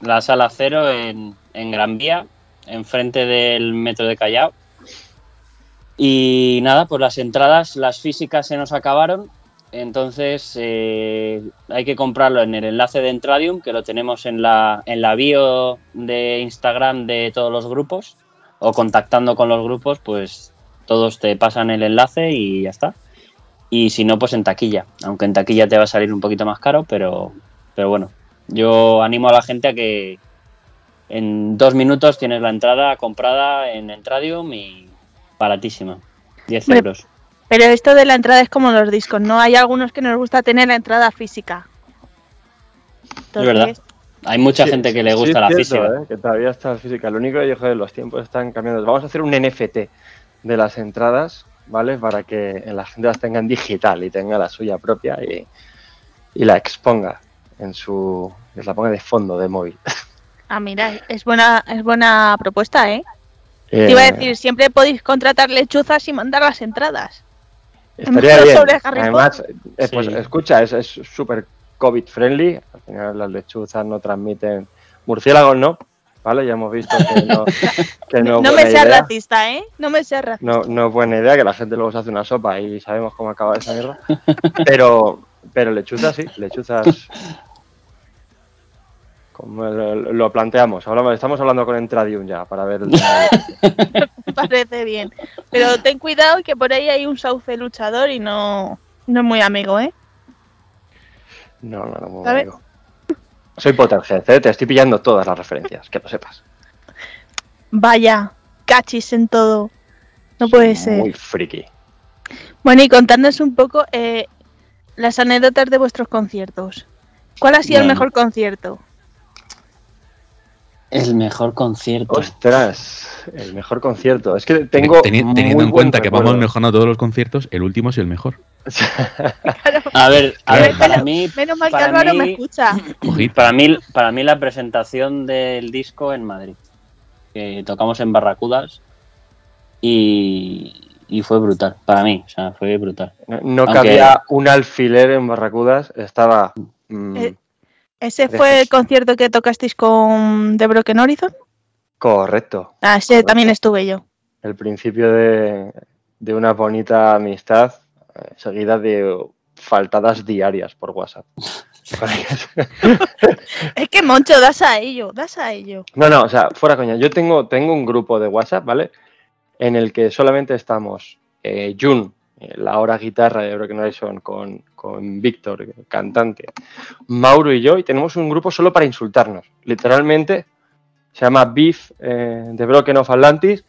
la 0.06 0.22
sala 0.22 0.50
cero 0.50 0.90
en, 0.90 1.36
en 1.54 1.72
Gran 1.72 1.98
Vía, 1.98 2.26
enfrente 2.68 3.26
del 3.26 3.74
metro 3.74 4.08
de 4.08 4.18
Callao. 4.18 4.54
Y 5.98 6.60
nada, 6.64 6.86
pues 6.86 7.00
las 7.00 7.18
entradas, 7.18 7.76
las 7.76 8.00
físicas 8.00 8.48
se 8.48 8.58
nos 8.58 8.74
acabaron, 8.74 9.30
entonces 9.72 10.56
eh, 10.60 11.42
hay 11.70 11.86
que 11.86 11.96
comprarlo 11.96 12.42
en 12.42 12.54
el 12.56 12.64
enlace 12.64 13.02
de 13.02 13.10
Entradium, 13.10 13.62
que 13.62 13.74
lo 13.74 13.84
tenemos 13.84 14.26
en 14.26 14.42
la, 14.42 14.84
en 14.86 15.02
la 15.02 15.16
bio 15.16 15.80
de 15.94 16.40
Instagram 16.42 17.08
de 17.08 17.32
todos 17.34 17.52
los 17.52 17.68
grupos, 17.68 18.16
o 18.60 18.72
contactando 18.72 19.36
con 19.36 19.50
los 19.50 19.64
grupos, 19.64 20.00
pues 20.00 20.54
todos 20.86 21.20
te 21.20 21.36
pasan 21.36 21.70
el 21.70 21.84
enlace 21.84 22.32
y 22.32 22.64
ya 22.64 22.70
está. 22.70 22.94
Y 23.70 23.90
si 23.90 24.06
no, 24.06 24.20
pues 24.20 24.34
en 24.34 24.44
taquilla, 24.44 24.86
aunque 25.04 25.26
en 25.26 25.34
taquilla 25.34 25.68
te 25.68 25.78
va 25.78 25.86
a 25.86 25.88
salir 25.88 26.14
un 26.14 26.22
poquito 26.22 26.46
más 26.46 26.60
caro, 26.60 26.84
pero, 26.84 27.32
pero 27.76 27.90
bueno, 27.90 28.12
yo 28.54 29.02
animo 29.02 29.30
a 29.30 29.34
la 29.34 29.42
gente 29.42 29.68
a 29.70 29.74
que 29.74 30.20
en 31.10 31.58
dos 31.58 31.76
minutos 31.76 32.18
tienes 32.18 32.42
la 32.42 32.50
entrada 32.50 32.96
comprada 32.98 33.72
en 33.72 33.90
Entradium 33.90 34.52
y 34.54 34.90
baratísima, 35.38 35.98
10 36.48 36.68
Hombre, 36.68 36.78
euros. 36.80 37.08
Pero 37.50 37.66
esto 37.66 37.94
de 37.94 38.06
la 38.06 38.16
entrada 38.16 38.42
es 38.42 38.50
como 38.50 38.72
los 38.72 38.90
discos, 38.90 39.22
¿no? 39.22 39.40
Hay 39.40 39.56
algunos 39.56 39.92
que 39.92 40.02
nos 40.02 40.18
gusta 40.18 40.42
tener 40.42 40.68
la 40.68 40.76
entrada 40.76 41.12
física. 41.12 41.68
Es 43.36 43.46
verdad. 43.46 43.76
Hay 44.26 44.40
mucha 44.40 44.64
Sí, 44.64 44.72
gente 44.72 44.94
que 44.94 45.04
le 45.04 45.14
gusta 45.14 45.42
la 45.42 45.48
cierto, 45.48 45.58
física. 45.64 45.86
¿eh? 45.86 46.06
Que 46.08 46.18
todavía 46.18 46.50
está 46.50 46.76
física. 46.78 47.10
Lo 47.10 47.18
único 47.18 47.40
que 47.40 47.56
joder, 47.56 47.76
los 47.76 47.92
tiempos 47.92 48.24
están 48.24 48.52
cambiando. 48.54 48.84
Vamos 48.86 49.04
a 49.04 49.08
hacer 49.08 49.22
un 49.22 49.32
NFT 49.32 49.78
de 50.44 50.58
las 50.58 50.78
entradas, 50.78 51.46
¿vale? 51.68 51.98
Para 51.98 52.24
que 52.24 52.64
la 52.68 52.86
gente 52.86 53.08
las 53.08 53.20
tenga 53.20 53.40
en 53.40 53.48
digital 53.50 54.04
y 54.04 54.10
tenga 54.10 54.38
la 54.38 54.48
suya 54.48 54.78
propia 54.78 55.20
y, 55.22 55.46
y 56.36 56.46
la 56.46 56.56
exponga 56.56 57.20
en 57.60 57.74
su. 57.74 58.32
que 58.56 58.64
la 58.64 58.74
ponga 58.74 58.90
de 58.90 59.00
fondo 59.00 59.38
de 59.38 59.48
móvil. 59.48 59.78
Ah, 60.50 60.60
mira, 60.60 60.94
es 61.08 61.24
buena, 61.24 61.64
es 61.68 61.84
buena 61.84 62.36
propuesta, 62.40 62.92
¿eh? 62.92 63.04
Eh, 63.72 63.86
Te 63.88 63.92
iba 63.92 64.02
a 64.02 64.12
decir, 64.12 64.38
siempre 64.38 64.70
podéis 64.70 65.02
contratar 65.02 65.50
lechuzas 65.50 66.08
y 66.08 66.14
mandar 66.14 66.42
las 66.44 66.62
entradas. 66.62 67.24
Estaría 67.98 68.42
bien. 68.44 68.58
sobre 68.58 68.80
Harry 68.84 69.02
Además, 69.02 69.44
eh, 69.78 69.88
pues 69.92 70.06
Sí. 70.08 70.14
escucha, 70.16 70.62
es 70.62 70.74
es 70.74 70.88
súper 70.88 71.46
COVID 71.80 72.06
friendly. 72.08 72.60
Al 72.74 72.82
final 72.82 73.18
las 73.18 73.30
lechuzas 73.32 73.86
no 73.86 74.00
transmiten. 74.00 74.68
Murciélagos 75.06 75.58
no, 75.58 75.78
¿vale? 76.24 76.46
Ya 76.46 76.54
hemos 76.54 76.72
visto 76.72 76.96
que 76.98 77.22
no, 77.24 77.46
que 78.10 78.22
no, 78.24 78.42
No, 78.42 78.50
es 78.52 78.56
me 78.56 78.72
seas 78.72 78.86
idea. 78.86 79.02
racista, 79.02 79.52
¿eh? 79.52 79.64
No 79.80 79.90
me 79.90 80.04
seas 80.04 80.24
racista. 80.26 80.46
No, 80.52 80.64
no 80.66 80.88
es 80.88 80.94
buena 80.94 81.18
idea 81.18 81.36
que 81.36 81.44
la 81.44 81.54
gente 81.54 81.76
luego 81.76 81.92
se 81.92 81.98
hace 82.00 82.10
una 82.10 82.24
sopa 82.24 82.60
y 82.60 82.80
sabemos 82.80 83.14
cómo 83.16 83.30
acaba 83.32 83.56
esa 83.58 83.74
mierda. 83.74 84.00
Pero, 84.66 85.20
pero 85.54 85.72
lechuzas 85.72 86.16
sí, 86.16 86.26
lechuzas. 86.38 87.08
Como 89.32 89.66
lo, 89.66 90.32
planteamos, 90.32 90.86
estamos 91.14 91.40
hablando 91.40 91.66
con 91.66 91.76
Entradium 91.76 92.28
ya 92.28 92.46
para 92.46 92.66
ver 92.66 92.84
el 92.84 92.90
Me 94.26 94.34
parece 94.34 94.86
bien. 94.86 95.12
Pero 95.50 95.80
ten 95.80 95.98
cuidado 95.98 96.44
que 96.44 96.56
por 96.56 96.72
ahí 96.72 96.88
hay 96.90 97.08
un 97.08 97.18
sauce 97.18 97.58
luchador 97.58 98.12
y 98.12 98.20
no, 98.20 98.80
no 99.08 99.20
es 99.20 99.26
muy 99.26 99.42
amigo, 99.42 99.80
¿eh? 99.80 99.92
No, 101.64 101.86
no, 101.86 101.96
no, 102.00 102.08
muy 102.10 102.24
¿Sabe? 102.24 102.42
amigo. 102.42 102.62
Soy 103.58 103.74
Potterhead, 103.74 104.30
¿eh? 104.30 104.40
te 104.40 104.50
estoy 104.50 104.68
pillando 104.68 105.02
todas 105.02 105.26
las 105.26 105.38
referencias, 105.38 105.90
que 105.90 106.00
lo 106.00 106.10
sepas. 106.10 106.44
Vaya, 107.72 108.34
cachis 108.66 109.14
en 109.14 109.28
todo. 109.28 109.72
No 110.40 110.48
puede 110.48 110.76
ser. 110.76 111.00
Muy 111.00 111.14
friki. 111.14 111.66
Bueno, 112.64 112.84
y 112.84 112.90
contándonos 112.90 113.40
un 113.40 113.56
poco 113.56 113.84
eh, 113.92 114.28
las 114.96 115.20
anécdotas 115.20 115.66
de 115.70 115.78
vuestros 115.78 116.08
conciertos. 116.08 116.86
¿Cuál 117.40 117.56
ha 117.56 117.64
sido 117.64 117.82
el 117.82 117.88
mejor 117.88 118.12
concierto? 118.12 118.80
El 120.92 121.16
mejor 121.16 121.56
concierto. 121.56 122.14
Ostras, 122.20 123.08
el 123.34 123.56
mejor 123.56 123.82
concierto. 123.82 124.36
Es 124.36 124.46
que 124.46 124.66
tengo. 124.66 125.02
Teni- 125.02 125.24
muy 125.24 125.34
teniendo 125.34 125.64
en 125.64 125.72
cuenta 125.72 126.02
que 126.02 126.12
vamos 126.12 126.38
mejorando 126.38 126.72
todos 126.72 126.86
los 126.86 126.98
conciertos, 126.98 127.48
el 127.50 127.64
último 127.64 127.90
es 127.90 127.98
el 127.98 128.06
mejor. 128.06 128.40
A 129.94 130.08
ver, 130.10 130.38
a 130.46 130.56
ver, 130.58 130.78
para 130.78 131.04
mí, 131.04 131.30
Menos 131.36 131.58
mal 131.58 131.70
que 131.72 131.78
Álvaro 131.78 132.14
me 132.14 132.32
escucha. 132.32 132.76
Para 133.36 133.52
mí, 133.52 133.78
para 133.92 134.12
mí 134.12 134.24
la 134.24 134.40
presentación 134.40 135.26
del 135.26 135.70
disco 135.72 136.14
en 136.14 136.24
Madrid. 136.24 136.56
Que 137.34 137.64
tocamos 137.66 138.00
en 138.00 138.14
Barracudas 138.14 138.82
y, 139.82 140.93
y 141.14 141.22
fue 141.22 141.40
brutal. 141.40 141.76
Para 141.86 142.04
mí, 142.04 142.24
o 142.26 142.30
sea, 142.30 142.54
fue 142.54 142.76
brutal. 142.78 143.14
No, 143.44 143.66
cabía 143.66 144.24
un 144.30 144.48
alfiler 144.48 145.12
en 145.12 145.28
Barracudas, 145.28 145.94
estaba. 145.96 146.54
mm, 146.90 147.18
Eh, 147.18 147.36
¿Ese 148.00 148.28
fue 148.30 148.62
el 148.62 148.68
concierto 148.70 149.16
que 149.16 149.30
tocasteis 149.30 149.76
con 149.76 150.58
The 150.58 150.68
Broken 150.68 151.00
Horizon? 151.00 151.34
correcto. 151.98 152.74
Ah, 152.82 153.00
sí, 153.00 153.10
Correcto. 153.14 153.28
también 153.28 153.50
estuve 153.50 153.86
yo. 153.86 154.06
El 154.42 154.56
principio 154.56 155.12
de, 155.14 155.72
de 156.20 156.34
una 156.34 156.52
bonita 156.54 157.16
amistad, 157.16 157.74
eh, 158.16 158.34
seguida 158.36 158.78
de 158.78 159.18
faltadas 159.56 160.26
diarias 160.26 160.76
por 160.76 160.92
WhatsApp. 160.92 161.26
Es 163.76 163.90
que 163.90 164.02
Moncho, 164.02 164.40
das 164.40 164.62
a 164.62 164.80
ello, 164.80 165.12
das 165.14 165.38
a 165.38 165.52
ello. 165.54 165.86
No, 165.96 166.10
no, 166.10 166.22
o 166.24 166.30
sea, 166.30 166.50
fuera 166.54 166.76
coña. 166.76 166.96
Yo 166.96 167.10
tengo, 167.10 167.48
tengo 167.48 167.74
un 167.74 167.86
grupo 167.86 168.20
de 168.20 168.28
WhatsApp, 168.28 168.66
¿vale? 168.66 168.92
En 169.60 169.76
el 169.76 169.94
que 169.94 170.12
solamente 170.12 170.56
estamos 170.56 171.18
eh, 171.44 171.76
Jun, 171.80 172.14
eh, 172.40 172.54
la 172.58 172.80
hora 172.80 172.98
guitarra 172.98 173.44
de 173.44 173.56
Broken 173.56 173.80
Horizon, 173.80 174.20
con, 174.20 174.64
con 174.76 175.22
Víctor, 175.22 175.66
cantante, 175.88 176.46
Mauro 177.08 177.54
y 177.54 177.62
yo, 177.62 177.78
y 177.78 177.84
tenemos 177.84 178.16
un 178.16 178.30
grupo 178.30 178.52
solo 178.52 178.74
para 178.74 178.86
insultarnos. 178.86 179.46
Literalmente 179.64 180.46
se 181.12 181.26
llama 181.26 181.46
Beef 181.46 181.92
eh, 182.00 182.50
de 182.52 182.66
Broken 182.66 182.98
of 182.98 183.10
Atlantis 183.10 183.64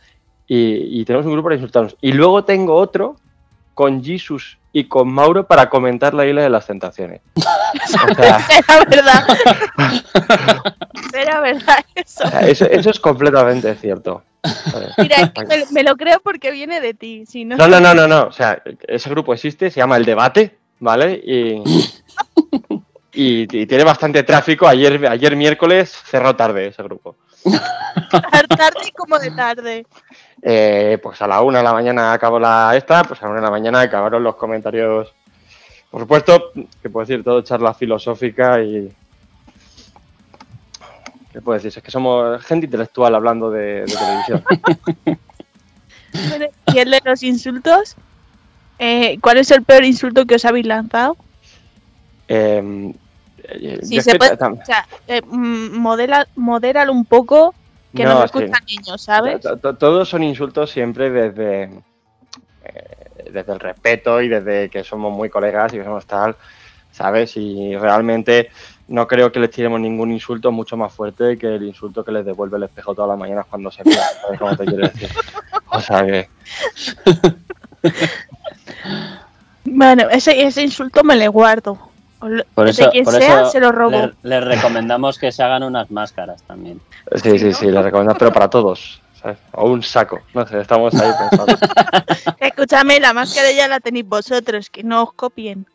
Y, 0.47 1.01
y 1.01 1.05
tenemos 1.05 1.27
un 1.27 1.33
grupo 1.33 1.47
para 1.47 1.57
insultarnos. 1.57 1.97
Y 2.01 2.13
luego 2.13 2.45
tengo 2.45 2.75
otro 2.75 3.17
con 3.75 4.03
Jesus 4.03 4.59
y 4.73 4.85
con 4.85 5.13
Mauro 5.13 5.47
para 5.47 5.69
comentar 5.69 6.15
la 6.15 6.27
isla 6.27 6.43
de 6.43 6.51
las 6.51 6.67
tentaciones. 6.67 7.21
O 7.75 8.15
sea, 8.15 8.39
Era 8.49 8.85
verdad. 8.89 9.27
Era 11.13 11.41
verdad 11.41 11.79
eso. 11.97 12.25
o 12.25 12.29
sea, 12.29 12.41
eso, 12.47 12.67
eso 12.67 12.91
es 12.91 13.01
completamente 13.01 13.75
cierto. 13.75 14.23
Mira, 14.99 15.33
me, 15.49 15.65
me 15.71 15.83
lo 15.83 15.97
creo 15.97 16.21
porque 16.21 16.51
viene 16.51 16.81
de 16.81 16.95
ti. 16.95 17.25
Si 17.27 17.45
no, 17.45 17.57
No, 17.57 17.69
no, 17.69 17.81
no, 17.81 17.95
no, 17.95 18.07
no. 18.07 18.25
O 18.25 18.33
sea, 18.33 18.63
ese 18.87 19.11
grupo 19.11 19.33
existe, 19.35 19.71
se 19.71 19.81
llama 19.81 19.97
El 19.97 20.05
Debate, 20.05 20.57
¿vale? 20.81 21.21
Y, 21.25 21.63
y, 23.13 23.43
y 23.63 23.67
tiene 23.67 23.85
bastante 23.85 24.23
tráfico. 24.23 24.67
Ayer, 24.67 25.07
ayer 25.07 25.37
miércoles 25.37 25.91
cerró 26.05 26.37
tarde 26.37 26.69
ese 26.69 26.83
grupo. 26.83 27.17
tarde 28.49 28.93
como 28.97 29.19
de 29.19 29.31
tarde. 29.31 29.87
Eh, 30.43 30.99
pues 31.03 31.21
a 31.23 31.27
la 31.27 31.41
una 31.41 31.59
de 31.59 31.65
la 31.65 31.73
mañana 31.73 32.13
acabó 32.13 32.39
la 32.39 32.77
esta, 32.77 33.05
pues 33.05 33.21
a 33.23 33.27
la 33.27 33.31
una 33.33 33.41
de 33.41 33.47
la 33.47 33.51
mañana 33.51 33.81
acabaron 33.81 34.23
los 34.23 34.37
comentarios. 34.37 35.13
Por 35.91 36.03
supuesto, 36.03 36.53
que 36.83 36.91
puedo 36.91 37.07
decir 37.07 37.25
todo 37.25 37.43
charla 37.43 37.75
filosófica 37.75 38.61
y. 38.63 38.93
¿Qué 41.35 41.41
puedo 41.43 41.57
decir? 41.59 41.73
Es 41.77 41.83
que 41.83 41.91
somos 41.91 42.41
gente 42.45 42.67
intelectual 42.67 43.13
hablando 43.13 43.51
de, 43.51 43.85
de 43.85 43.95
televisión. 43.97 44.45
Y 46.73 46.79
el 46.79 46.91
de 46.93 47.01
los 47.05 47.25
insultos. 47.25 47.97
Eh, 48.79 49.19
¿Cuál 49.21 49.39
es 49.39 49.51
el 49.51 49.65
peor 49.65 49.85
insulto 49.85 50.27
que 50.27 50.37
os 50.37 50.45
habéis 50.45 50.67
lanzado? 50.67 51.17
Eh, 52.29 52.93
eh, 53.49 53.79
Si 53.83 54.01
se 54.01 54.15
puede- 54.15 54.35
O 54.35 54.65
sea, 54.65 54.87
eh, 55.09 55.23
mm, 55.27 55.77
modela, 55.77 56.29
modéralo 56.37 56.93
un 56.93 57.05
poco, 57.05 57.53
que 57.95 58.05
no, 58.05 58.11
No, 58.15 58.21
nos 58.21 58.31
sí. 58.31 58.39
escuchan 58.39 58.65
niños, 58.67 59.03
¿sabes? 59.03 59.41
To- 59.41 59.57
to- 59.59 59.75
Todos 59.77 60.09
son 60.09 60.23
insultos 60.23 60.71
siempre 60.71 61.11
desde, 61.11 61.65
eh, 61.65 63.31
desde 63.33 63.53
el 63.53 63.59
respeto 63.59 64.23
y 64.23 64.29
desde 64.29 64.71
que 64.71 64.85
somos 64.85 65.13
muy 65.13 65.29
colegas 65.31 65.73
y 65.75 65.79
que 65.79 65.85
somos 65.85 66.07
tal, 66.07 66.37
¿sabes? 66.93 67.37
Y 67.37 67.77
realmente 67.77 68.51
no 68.89 69.07
creo 69.07 69.33
que 69.33 69.41
les 69.41 69.51
tiremos 69.51 69.81
ningún 69.81 70.13
insulto 70.13 70.53
mucho 70.53 70.77
más 70.77 70.93
fuerte 70.93 71.39
que 71.39 71.55
el 71.55 71.63
insulto 71.63 72.05
que 72.05 72.13
les 72.13 72.25
devuelve 72.25 72.57
el 72.57 72.65
espejo 72.65 72.95
todas 72.95 73.09
las 73.09 73.19
mañanas 73.19 73.47
cuando 73.49 73.71
se 73.71 73.83
pira, 73.83 74.03
¿sabes 74.23 74.39
cómo 74.39 74.57
te 74.57 74.65
quiero 74.65 74.89
decir? 74.89 75.09
O 75.71 75.81
sea 75.81 76.05
que, 76.05 76.29
Bueno, 79.65 80.09
ese, 80.11 80.45
ese 80.45 80.63
insulto 80.63 81.03
me 81.05 81.17
le 81.17 81.29
guardo. 81.29 81.79
Por 82.55 82.65
de 82.65 82.71
eso, 82.71 82.91
quien 82.91 83.05
por 83.05 83.15
sea, 83.15 83.43
eso 83.43 83.51
se 83.51 83.61
lo 83.61 83.71
robo. 83.73 83.91
les, 83.91 84.13
les 84.23 84.45
recomendamos 84.45 85.19
que 85.19 85.31
se 85.31 85.43
hagan 85.43 85.63
unas 85.63 85.91
máscaras 85.91 86.43
también. 86.45 86.81
sí, 87.23 87.39
sí, 87.39 87.53
sí, 87.53 87.67
les 87.67 87.85
recomendamos, 87.85 88.19
pero 88.19 88.33
para 88.33 88.49
todos, 88.49 89.03
¿sabes? 89.21 89.39
O 89.53 89.69
un 89.69 89.83
saco, 89.83 90.21
no 90.33 90.47
sé, 90.47 90.61
estamos 90.61 90.95
ahí 90.95 91.11
pensando. 91.31 91.57
Escúchame, 92.39 92.99
la 93.01 93.13
máscara 93.13 93.53
ya 93.53 93.69
la 93.69 93.81
tenéis 93.81 94.07
vosotros, 94.09 94.71
que 94.71 94.83
no 94.83 95.03
os 95.03 95.13
copien. 95.13 95.67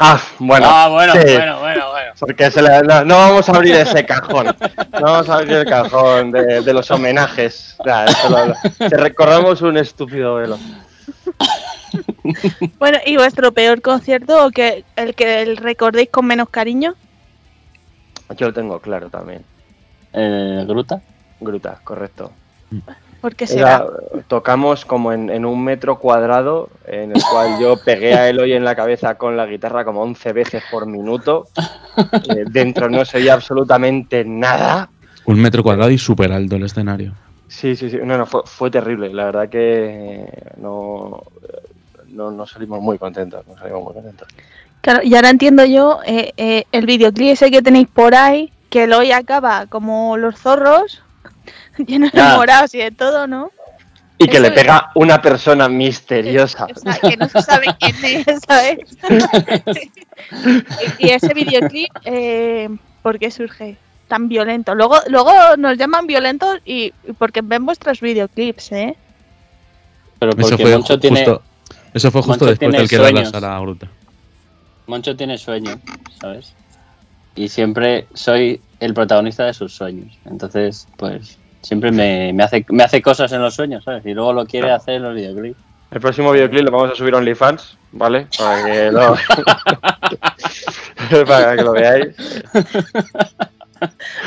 Ah, 0.00 0.20
bueno. 0.38 0.66
ah, 0.68 0.88
bueno, 0.88 1.12
sí. 1.14 1.18
bueno, 1.34 1.58
bueno, 1.60 1.90
bueno. 1.90 2.12
Porque 2.20 2.50
se 2.52 2.62
le- 2.62 2.82
no, 2.82 3.04
no 3.04 3.16
vamos 3.16 3.48
a 3.48 3.52
abrir 3.52 3.74
ese 3.74 4.06
cajón. 4.06 4.46
No 4.92 5.00
vamos 5.02 5.28
a 5.28 5.34
abrir 5.34 5.52
el 5.56 5.66
cajón 5.66 6.30
de, 6.30 6.60
de 6.62 6.72
los 6.72 6.88
homenajes. 6.90 7.76
Eso 8.06 8.28
lo- 8.30 8.54
recorramos 8.90 9.60
un 9.62 9.76
estúpido 9.76 10.36
velo. 10.36 10.58
Bueno, 12.78 12.98
¿y 13.06 13.16
vuestro 13.16 13.52
peor 13.52 13.80
concierto 13.82 14.46
o 14.46 14.50
que 14.50 14.84
el 14.96 15.14
que 15.14 15.42
el 15.42 15.56
recordéis 15.56 16.10
con 16.10 16.26
menos 16.26 16.48
cariño? 16.50 16.94
Yo 18.36 18.46
lo 18.48 18.52
tengo 18.52 18.78
claro 18.80 19.08
también. 19.10 19.42
Eh, 20.12 20.64
Gruta. 20.66 21.00
Gruta, 21.40 21.80
correcto. 21.82 22.32
¿Por 23.20 23.34
qué 23.34 23.46
será? 23.46 23.76
Era- 23.76 23.86
tocamos 24.28 24.84
como 24.84 25.12
en, 25.12 25.28
en 25.30 25.44
un 25.44 25.62
metro 25.64 25.98
cuadrado, 25.98 26.68
en 26.86 27.12
el 27.16 27.22
cual 27.30 27.58
yo 27.60 27.76
pegué 27.84 28.14
a 28.14 28.28
Eloy 28.28 28.52
en 28.52 28.64
la 28.64 28.74
cabeza 28.76 29.16
con 29.16 29.36
la 29.36 29.46
guitarra 29.46 29.84
como 29.84 30.02
11 30.02 30.32
veces 30.32 30.62
por 30.70 30.86
minuto. 30.86 31.48
Eh, 31.96 32.44
dentro 32.50 32.88
no 32.88 33.04
se 33.04 33.18
oía 33.18 33.34
absolutamente 33.34 34.24
nada. 34.24 34.88
Un 35.24 35.40
metro 35.40 35.62
cuadrado 35.62 35.90
y 35.90 35.98
súper 35.98 36.32
alto 36.32 36.56
el 36.56 36.64
escenario. 36.64 37.12
Sí, 37.48 37.74
sí, 37.76 37.90
sí. 37.90 37.98
No, 38.04 38.16
no, 38.18 38.26
fue, 38.26 38.42
fue 38.44 38.70
terrible. 38.70 39.12
La 39.12 39.24
verdad 39.26 39.48
que 39.48 40.26
no, 40.58 41.22
no, 42.08 42.30
no 42.30 42.46
salimos 42.46 42.80
muy 42.80 42.98
contentos. 42.98 43.46
No 43.48 43.56
salimos 43.56 43.82
muy 43.84 43.94
contentos. 43.94 44.28
Claro, 44.80 45.00
y 45.02 45.14
ahora 45.16 45.30
entiendo 45.30 45.64
yo 45.64 45.98
eh, 46.06 46.32
eh, 46.36 46.64
el 46.70 46.86
videoclip 46.86 47.32
ese 47.32 47.50
que 47.50 47.62
tenéis 47.62 47.88
por 47.88 48.14
ahí, 48.14 48.52
que 48.70 48.84
el 48.84 48.92
hoy 48.92 49.10
acaba 49.12 49.66
como 49.66 50.16
los 50.16 50.36
zorros, 50.38 51.02
llenos 51.86 52.12
de 52.12 52.22
morados 52.22 52.74
y 52.74 52.78
de 52.78 52.90
todo, 52.90 53.26
¿no? 53.26 53.50
Y 54.20 54.26
que 54.26 54.32
Eso 54.38 54.42
le 54.42 54.48
es- 54.48 54.54
pega 54.54 54.90
una 54.96 55.22
persona 55.22 55.68
misteriosa. 55.68 56.66
O 56.74 56.78
sea, 56.80 56.98
que 56.98 57.16
no 57.16 57.28
se 57.28 57.40
sabe 57.42 57.66
quién 57.78 57.94
es, 58.26 58.40
¿sabes? 58.46 58.78
y, 60.98 61.08
ese 61.10 61.34
videoclip, 61.34 61.90
eh, 62.04 62.68
¿por 63.02 63.18
qué 63.18 63.30
surge 63.30 63.76
tan 64.08 64.28
violento? 64.28 64.74
Luego, 64.74 64.96
luego 65.08 65.32
nos 65.56 65.76
llaman 65.78 66.06
violentos 66.06 66.58
y 66.64 66.92
y 67.06 67.12
porque 67.16 67.40
ven 67.42 67.64
vuestros 67.64 68.00
videoclips, 68.00 68.72
¿eh? 68.72 68.96
Pero 70.18 70.32
Eso 70.32 70.40
porque 70.50 70.62
fue, 70.64 70.72
Moncho 70.76 70.94
ju- 70.94 71.00
tiene, 71.00 71.24
justo, 71.24 71.42
eso 71.94 72.10
fue 72.10 72.22
justo 72.22 72.44
Moncho 72.44 72.46
después 72.46 72.72
del 72.72 72.88
que 72.88 72.98
la 72.98 73.02
sueños. 73.10 73.30
sala 73.30 73.60
gruta. 73.60 73.88
Moncho 74.88 75.16
tiene 75.16 75.38
sueño, 75.38 75.78
¿sabes? 76.20 76.54
Y 77.36 77.48
siempre 77.50 78.06
soy 78.14 78.60
el 78.80 78.94
protagonista 78.94 79.44
de 79.44 79.54
sus 79.54 79.72
sueños. 79.74 80.18
Entonces, 80.24 80.88
pues, 80.96 81.38
siempre 81.62 81.90
me, 81.92 82.32
me 82.32 82.42
hace, 82.42 82.64
me 82.68 82.82
hace 82.84 83.02
cosas 83.02 83.32
en 83.32 83.42
los 83.42 83.54
sueños, 83.54 83.84
¿sabes? 83.84 84.04
Y 84.06 84.14
luego 84.14 84.32
lo 84.32 84.46
quiere 84.46 84.70
hacer 84.70 84.94
en 84.94 85.02
los 85.02 85.14
videoclips. 85.14 85.58
El 85.90 86.00
próximo 86.00 86.32
videoclip 86.32 86.64
lo 86.64 86.70
vamos 86.70 86.90
a 86.92 86.94
subir 86.94 87.14
a 87.14 87.18
OnlyFans, 87.18 87.78
¿vale? 87.92 88.26
Para 88.36 88.64
que 88.64 88.90
lo, 88.92 89.16
para 91.26 91.56
que 91.56 91.62
lo 91.62 91.72
veáis. 91.72 92.14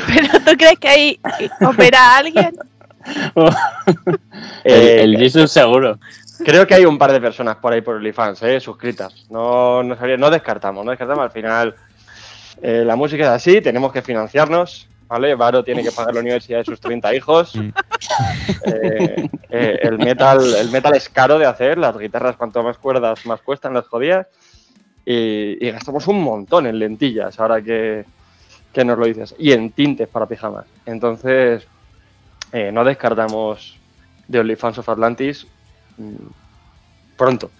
¿Pero 0.06 0.28
tú 0.44 0.56
crees 0.56 0.78
que 0.78 0.88
ahí 0.88 1.20
opera 1.60 1.98
a 1.98 2.18
alguien? 2.18 2.52
Eh, 4.64 5.00
el, 5.02 5.14
el 5.14 5.20
Jesus 5.20 5.52
seguro. 5.52 5.98
Creo 6.44 6.66
que 6.66 6.74
hay 6.74 6.84
un 6.84 6.98
par 6.98 7.12
de 7.12 7.20
personas 7.20 7.56
por 7.56 7.72
ahí 7.72 7.80
por 7.82 7.96
OnlyFans, 7.96 8.42
¿eh? 8.42 8.60
suscritas. 8.60 9.26
No, 9.30 9.82
no, 9.82 9.94
no 9.94 10.30
descartamos, 10.30 10.84
no 10.84 10.90
descartamos. 10.90 11.24
Al 11.24 11.30
final, 11.30 11.76
eh, 12.60 12.82
la 12.84 12.96
música 12.96 13.24
es 13.24 13.30
así, 13.30 13.60
tenemos 13.60 13.92
que 13.92 14.02
financiarnos, 14.02 14.88
¿vale? 15.12 15.34
Varo 15.34 15.62
tiene 15.62 15.82
que 15.82 15.92
pagar 15.92 16.14
la 16.14 16.20
universidad 16.20 16.58
de 16.58 16.64
sus 16.64 16.80
30 16.80 17.14
hijos. 17.14 17.54
Mm. 17.54 17.68
Eh, 18.66 19.28
eh, 19.50 19.78
el, 19.82 19.98
metal, 19.98 20.54
el 20.54 20.70
metal 20.70 20.94
es 20.94 21.08
caro 21.08 21.38
de 21.38 21.46
hacer, 21.46 21.78
las 21.78 21.96
guitarras 21.96 22.36
cuanto 22.36 22.62
más 22.62 22.78
cuerdas 22.78 23.24
más 23.26 23.40
cuestan 23.40 23.74
las 23.74 23.86
jodidas. 23.86 24.26
Y, 25.04 25.64
y 25.64 25.70
gastamos 25.70 26.06
un 26.08 26.22
montón 26.22 26.66
en 26.66 26.78
lentillas, 26.78 27.38
ahora 27.38 27.60
que, 27.62 28.04
que 28.72 28.84
nos 28.84 28.98
lo 28.98 29.06
dices. 29.06 29.34
Y 29.38 29.52
en 29.52 29.70
tintes 29.70 30.08
para 30.08 30.26
pijamas. 30.26 30.66
Entonces, 30.86 31.66
eh, 32.52 32.70
no 32.72 32.84
descartamos 32.84 33.78
de 34.28 34.40
OnlyFans 34.40 34.78
of 34.78 34.88
Atlantis 34.88 35.46
mm, 35.96 37.16
pronto. 37.16 37.50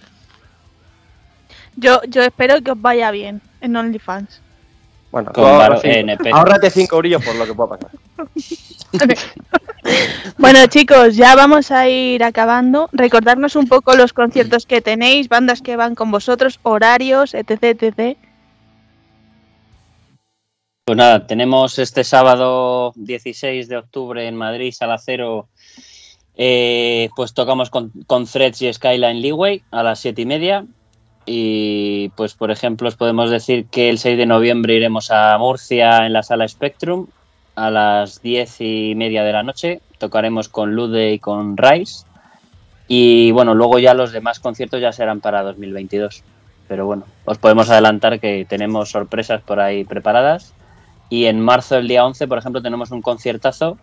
Yo, 1.76 2.00
yo 2.08 2.22
espero 2.22 2.60
que 2.62 2.72
os 2.72 2.80
vaya 2.80 3.10
bien 3.10 3.40
en 3.60 3.76
OnlyFans. 3.76 4.41
Bueno, 5.12 5.26
Con 5.32 5.34
tú 5.44 5.46
ahorra 5.48 5.68
Varo- 5.68 5.80
cinco- 5.82 5.96
NP. 5.98 6.30
ahórrate 6.32 6.70
5 6.70 6.96
eurillos 6.96 7.24
por 7.24 7.34
lo 7.36 7.44
que 7.46 7.54
pueda 7.54 7.76
pasar. 7.76 7.90
Bueno, 10.38 10.64
chicos, 10.68 11.16
ya 11.16 11.34
vamos 11.34 11.70
a 11.72 11.88
ir 11.88 12.22
acabando. 12.22 12.88
Recordarnos 12.92 13.56
un 13.56 13.66
poco 13.66 13.94
los 13.96 14.12
conciertos 14.12 14.64
que 14.64 14.80
tenéis, 14.80 15.28
bandas 15.28 15.60
que 15.60 15.74
van 15.76 15.94
con 15.96 16.10
vosotros, 16.12 16.60
horarios, 16.62 17.34
etc, 17.34 17.62
etc. 17.82 18.16
Pues 20.84 20.96
nada, 20.96 21.26
tenemos 21.26 21.78
este 21.78 22.04
sábado 22.04 22.92
16 22.96 23.68
de 23.68 23.76
octubre 23.76 24.26
en 24.26 24.36
Madrid, 24.36 24.72
Sala 24.72 24.98
Cero. 24.98 25.48
eh, 26.36 27.10
pues 27.16 27.34
tocamos 27.34 27.68
con, 27.70 27.90
con 28.06 28.26
Threads 28.26 28.62
y 28.62 28.72
Skyline 28.72 29.20
Leeway 29.20 29.62
a 29.70 29.82
las 29.82 29.98
7 30.00 30.22
y 30.22 30.26
media. 30.26 30.64
Y 31.24 32.08
pues, 32.10 32.34
por 32.34 32.50
ejemplo, 32.50 32.88
os 32.88 32.96
podemos 32.96 33.30
decir 33.30 33.66
que 33.66 33.88
el 33.88 33.98
6 33.98 34.18
de 34.18 34.26
noviembre 34.26 34.74
iremos 34.74 35.10
a 35.10 35.36
Murcia 35.38 36.06
en 36.06 36.12
la 36.12 36.22
sala 36.22 36.48
Spectrum 36.48 37.06
a 37.54 37.70
las 37.70 38.22
10 38.22 38.60
y 38.60 38.94
media 38.96 39.22
de 39.22 39.32
la 39.32 39.42
noche. 39.42 39.80
Tocaremos 39.98 40.48
con 40.48 40.74
Lude 40.74 41.12
y 41.12 41.18
con 41.18 41.56
Rice. 41.56 42.04
Y 42.88 43.30
bueno, 43.30 43.54
luego 43.54 43.78
ya 43.78 43.94
los 43.94 44.12
demás 44.12 44.40
conciertos 44.40 44.80
ya 44.80 44.92
serán 44.92 45.20
para 45.20 45.42
2022. 45.42 46.22
Pero 46.68 46.86
bueno, 46.86 47.04
os 47.24 47.38
podemos 47.38 47.70
adelantar 47.70 48.18
que 48.18 48.46
tenemos 48.48 48.90
sorpresas 48.90 49.42
por 49.42 49.60
ahí 49.60 49.84
preparadas. 49.84 50.54
Y 51.08 51.26
en 51.26 51.40
marzo, 51.40 51.76
el 51.76 51.88
día 51.88 52.04
11, 52.04 52.26
por 52.26 52.38
ejemplo, 52.38 52.62
tenemos 52.62 52.90
un 52.90 53.02
conciertazo 53.02 53.76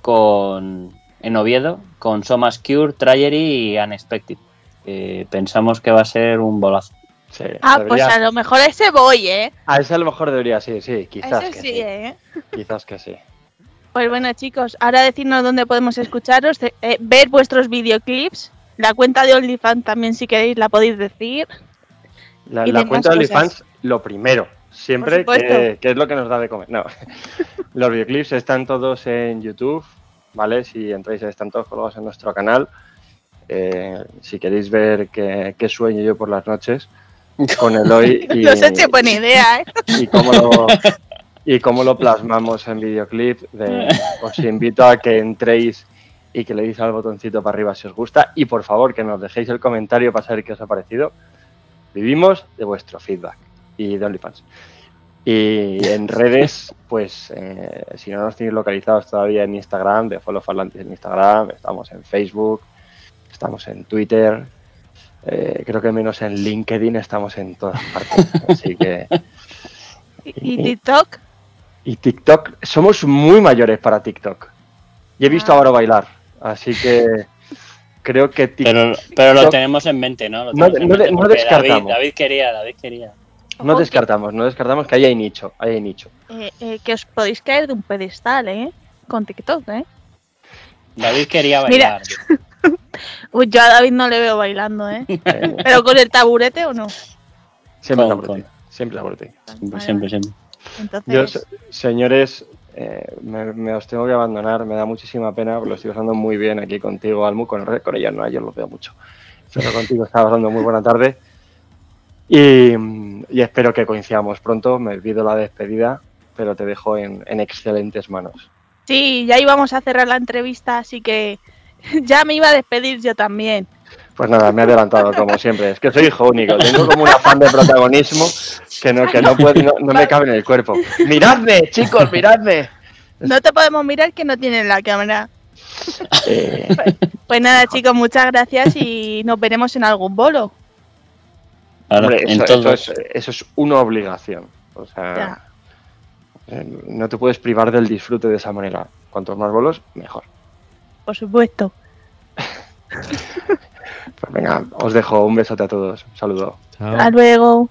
con, 0.00 0.92
en 1.20 1.36
Oviedo 1.36 1.80
con 1.98 2.24
Somas 2.24 2.58
Cure, 2.58 2.92
Trayery 2.92 3.74
y 3.74 3.78
Unexpected. 3.78 4.38
Que 4.86 5.26
pensamos 5.28 5.80
que 5.80 5.90
va 5.90 6.02
a 6.02 6.04
ser 6.04 6.38
un 6.38 6.60
bolazo. 6.60 6.94
Sí, 7.30 7.44
Ah, 7.60 7.82
pues 7.86 8.00
a 8.02 8.20
lo 8.20 8.30
mejor 8.30 8.60
ese 8.60 8.92
voy, 8.92 9.26
¿eh? 9.26 9.52
a 9.66 9.78
ese 9.78 9.94
a 9.94 9.98
lo 9.98 10.04
mejor 10.04 10.30
debería, 10.30 10.60
sí, 10.60 10.80
sí, 10.80 11.08
quizás 11.10 11.42
ese 11.42 11.52
que 11.52 11.60
sí, 11.60 11.68
sí. 11.68 11.80
¿eh? 11.80 12.16
Quizás 12.52 12.86
que 12.86 12.98
sí. 12.98 13.16
Pues 13.92 14.08
bueno, 14.08 14.32
chicos, 14.32 14.76
ahora 14.78 15.02
decirnos 15.02 15.42
dónde 15.42 15.66
podemos 15.66 15.98
escucharos, 15.98 16.62
eh, 16.62 16.72
eh, 16.82 16.98
ver 17.00 17.28
vuestros 17.28 17.68
videoclips. 17.68 18.52
La 18.76 18.94
cuenta 18.94 19.24
de 19.24 19.34
OnlyFans 19.34 19.84
también, 19.84 20.14
si 20.14 20.26
queréis, 20.26 20.56
la 20.56 20.68
podéis 20.68 20.98
decir. 20.98 21.48
La, 22.48 22.64
cuenta 22.86 23.08
de. 23.08 23.16
OnlyFans, 23.16 23.64
lo 23.82 24.02
primero, 24.02 24.46
siempre, 24.70 25.24
que, 25.24 25.78
que 25.80 25.90
es 25.90 25.96
lo 25.96 26.06
que 26.06 26.14
nos 26.14 26.28
da 26.28 26.38
de 26.38 26.48
comer. 26.48 26.70
No. 26.70 26.84
Los 27.74 27.90
videoclips 27.90 28.32
están 28.32 28.66
todos 28.66 29.06
en 29.06 29.42
YouTube, 29.42 29.84
¿vale? 30.34 30.62
Si 30.62 30.92
entráis, 30.92 31.22
están 31.22 31.50
todos 31.50 31.66
colgados 31.66 31.96
en 31.96 32.04
nuestro 32.04 32.32
canal. 32.32 32.68
Eh, 33.48 34.04
si 34.22 34.38
queréis 34.38 34.70
ver 34.70 35.08
qué, 35.08 35.54
qué 35.56 35.68
sueño 35.68 36.02
yo 36.02 36.16
por 36.16 36.28
las 36.28 36.46
noches 36.46 36.88
con 37.58 37.76
Eloy 37.76 38.26
y, 38.34 38.42
No 38.42 38.56
sé 38.56 38.74
si 38.74 38.82
es 38.82 38.88
buena 38.88 39.10
idea, 39.10 39.60
¿eh? 39.60 39.64
y 39.86 40.06
cómo 40.08 40.32
lo, 40.32 40.66
y 41.44 41.60
cómo 41.60 41.84
lo 41.84 41.96
plasmamos 41.96 42.66
en 42.68 42.80
videoclip. 42.80 43.42
de- 43.52 43.88
os 44.22 44.38
invito 44.40 44.84
a 44.84 44.96
que 44.96 45.18
entréis 45.18 45.86
y 46.32 46.44
que 46.44 46.54
le 46.54 46.62
deis 46.62 46.78
al 46.80 46.92
botoncito 46.92 47.42
para 47.42 47.54
arriba 47.54 47.74
si 47.74 47.86
os 47.86 47.94
gusta. 47.94 48.32
Y 48.34 48.44
por 48.46 48.62
favor, 48.62 48.92
que 48.94 49.04
nos 49.04 49.20
dejéis 49.20 49.48
el 49.48 49.60
comentario 49.60 50.12
para 50.12 50.26
saber 50.26 50.44
qué 50.44 50.52
os 50.52 50.60
ha 50.60 50.66
parecido. 50.66 51.12
Vivimos 51.94 52.44
de 52.58 52.64
vuestro 52.64 53.00
feedback 53.00 53.38
y 53.78 53.96
de 53.96 54.04
OnlyFans. 54.04 54.42
Y 55.24 55.78
en 55.88 56.06
redes, 56.08 56.74
pues 56.88 57.32
eh, 57.34 57.84
si 57.96 58.10
no 58.10 58.20
nos 58.20 58.36
tenéis 58.36 58.52
localizados 58.54 59.10
todavía 59.10 59.44
en 59.44 59.54
Instagram, 59.54 60.08
de 60.08 60.20
Follow 60.20 60.42
Farlantes 60.42 60.80
en 60.82 60.90
Instagram, 60.90 61.50
estamos 61.50 61.90
en 61.92 62.04
Facebook, 62.04 62.60
estamos 63.36 63.68
en 63.68 63.84
Twitter, 63.84 64.46
eh, 65.26 65.62
creo 65.66 65.82
que 65.82 65.92
menos 65.92 66.22
en 66.22 66.34
LinkedIn 66.36 66.96
estamos 66.96 67.36
en 67.36 67.54
todas 67.54 67.80
partes. 67.92 68.26
Así 68.48 68.76
que. 68.76 69.06
Y, 70.24 70.54
y 70.54 70.62
TikTok. 70.62 71.18
Y 71.84 71.96
TikTok, 71.96 72.54
somos 72.62 73.04
muy 73.04 73.40
mayores 73.42 73.78
para 73.78 74.02
TikTok. 74.02 74.48
Y 75.18 75.26
he 75.26 75.28
visto 75.28 75.52
Ah. 75.52 75.56
ahora 75.56 75.70
bailar, 75.70 76.06
así 76.40 76.74
que 76.74 77.26
creo 78.02 78.30
que 78.30 78.48
TikTok. 78.48 78.74
Pero, 78.74 78.96
pero 79.14 79.34
lo 79.34 79.48
tenemos 79.48 79.86
en 79.86 80.00
mente, 80.00 80.28
¿no? 80.28 80.46
Lo 80.46 80.52
No- 80.52 80.68
no 80.68 80.86
mente 80.88 81.28
descartamos. 81.28 81.68
David, 81.68 81.88
David 81.88 82.12
quería, 82.14 82.52
David 82.52 82.74
quería. 82.82 83.12
No 83.62 83.72
Ojo, 83.72 83.80
descartamos, 83.80 84.34
no 84.34 84.44
descartamos 84.44 84.86
que 84.86 84.96
ahí 84.96 85.04
hay 85.06 85.14
nicho, 85.14 85.52
ahí 85.58 85.74
hay 85.74 85.80
nicho. 85.80 86.10
Eh, 86.28 86.50
eh, 86.60 86.78
que 86.84 86.92
os 86.92 87.04
podéis 87.06 87.40
caer 87.40 87.66
de 87.68 87.72
un 87.74 87.82
pedestal, 87.82 88.48
¿eh? 88.48 88.72
Con 89.08 89.24
TikTok, 89.24 89.66
¿eh? 89.68 89.84
David 90.96 91.26
quería 91.28 91.64
Mira. 91.68 92.00
Uy, 93.32 93.48
yo 93.48 93.60
a 93.62 93.68
David 93.68 93.92
no 93.92 94.08
le 94.08 94.20
veo 94.20 94.36
bailando, 94.36 94.88
¿eh? 94.90 95.04
¿Pero 95.64 95.82
con 95.82 95.96
el 95.98 96.10
taburete 96.10 96.66
o 96.66 96.72
no? 96.74 96.86
siempre 97.80 98.06
Con- 98.08 98.18
está 98.18 98.28
por 98.28 98.36
ti, 98.36 98.44
siempre 98.70 98.98
está 98.98 99.16
ti. 99.16 99.30
Siempre, 99.58 99.80
siempre, 99.80 100.08
siempre. 100.08 100.32
Entonces, 100.78 101.12
Yo, 101.12 101.26
se- 101.26 101.46
señores, 101.70 102.44
eh, 102.74 103.16
me, 103.22 103.52
me 103.52 103.74
os 103.74 103.86
tengo 103.86 104.06
que 104.06 104.12
abandonar, 104.12 104.64
me 104.66 104.74
da 104.74 104.84
muchísima 104.84 105.32
pena, 105.34 105.54
porque 105.56 105.68
lo 105.70 105.74
estoy 105.76 105.90
pasando 105.90 106.14
muy 106.14 106.36
bien 106.36 106.58
aquí 106.58 106.78
contigo, 106.78 107.26
Almu, 107.26 107.46
con, 107.46 107.64
con 107.64 107.96
ella 107.96 108.10
no, 108.10 108.28
yo 108.28 108.40
lo 108.40 108.52
veo 108.52 108.68
mucho. 108.68 108.92
Pero 109.54 109.72
contigo 109.72 110.04
estaba 110.04 110.26
pasando 110.26 110.50
muy 110.50 110.62
buena 110.62 110.82
tarde. 110.82 111.16
Y, 112.28 112.72
y 113.30 113.40
espero 113.40 113.72
que 113.72 113.86
coincidamos 113.86 114.40
pronto, 114.40 114.78
me 114.78 114.98
pido 115.00 115.22
la 115.24 115.36
despedida, 115.36 116.00
pero 116.36 116.56
te 116.56 116.66
dejo 116.66 116.96
en, 116.98 117.22
en 117.26 117.40
excelentes 117.40 118.10
manos. 118.10 118.50
sí, 118.86 119.26
ya 119.26 119.38
íbamos 119.38 119.72
a 119.72 119.80
cerrar 119.80 120.08
la 120.08 120.16
entrevista, 120.16 120.78
así 120.78 121.00
que 121.00 121.38
ya 122.02 122.24
me 122.24 122.34
iba 122.34 122.48
a 122.48 122.52
despedir 122.52 123.00
yo 123.00 123.14
también. 123.14 123.66
Pues 124.16 124.30
nada, 124.30 124.50
me 124.50 124.62
he 124.62 124.64
adelantado 124.64 125.12
como 125.12 125.36
siempre. 125.36 125.70
Es 125.72 125.80
que 125.80 125.92
soy 125.92 126.06
hijo 126.06 126.28
único, 126.28 126.56
tengo 126.56 126.86
como 126.88 127.02
un 127.02 127.08
afán 127.08 127.38
de 127.38 127.50
protagonismo 127.50 128.24
que 128.80 128.92
no, 128.92 129.06
que 129.06 129.20
no, 129.20 129.36
puede- 129.36 129.62
no, 129.62 129.72
no 129.78 129.92
me 129.92 130.08
cabe 130.08 130.28
en 130.30 130.34
el 130.36 130.44
cuerpo. 130.44 130.74
¡Miradme, 131.06 131.68
chicos, 131.70 132.10
miradme! 132.10 132.68
No 133.20 133.40
te 133.40 133.52
podemos 133.52 133.84
mirar 133.84 134.12
que 134.12 134.24
no 134.24 134.36
tienes 134.38 134.64
la 134.66 134.80
cámara. 134.82 135.28
Eh, 136.26 136.68
Pues 137.26 137.40
nada, 137.40 137.66
chicos, 137.66 137.92
muchas 137.94 138.26
gracias 138.26 138.74
y 138.76 139.22
nos 139.24 139.38
veremos 139.38 139.74
en 139.76 139.84
algún 139.84 140.14
bolo. 140.16 140.50
Hombre, 141.88 142.24
eso, 142.26 142.44
todo. 142.44 142.72
eso 142.72 142.92
es, 142.92 142.98
eso 143.14 143.30
es 143.30 143.44
una 143.54 143.76
obligación. 143.80 144.46
O 144.74 144.86
sea, 144.86 145.14
Ya. 145.14 145.40
eh, 146.48 146.80
no 146.86 147.08
te 147.08 147.16
puedes 147.18 147.38
privar 147.38 147.70
del 147.70 147.86
disfrute 147.86 148.28
de 148.28 148.36
esa 148.36 148.52
manera. 148.52 148.86
Cuantos 149.10 149.36
más 149.38 149.50
bolos, 149.52 149.80
mejor. 149.94 150.24
Por 151.06 151.16
supuesto. 151.16 151.72
Pues 154.20 154.32
venga, 154.32 154.64
os 154.72 154.92
dejo 154.94 155.24
un 155.24 155.34
besote 155.34 155.64
a 155.64 155.68
todos. 155.68 156.04
Un 156.10 156.16
saludo. 156.16 156.56
Chao. 156.78 156.96
Hasta 156.96 157.10
luego. 157.10 157.68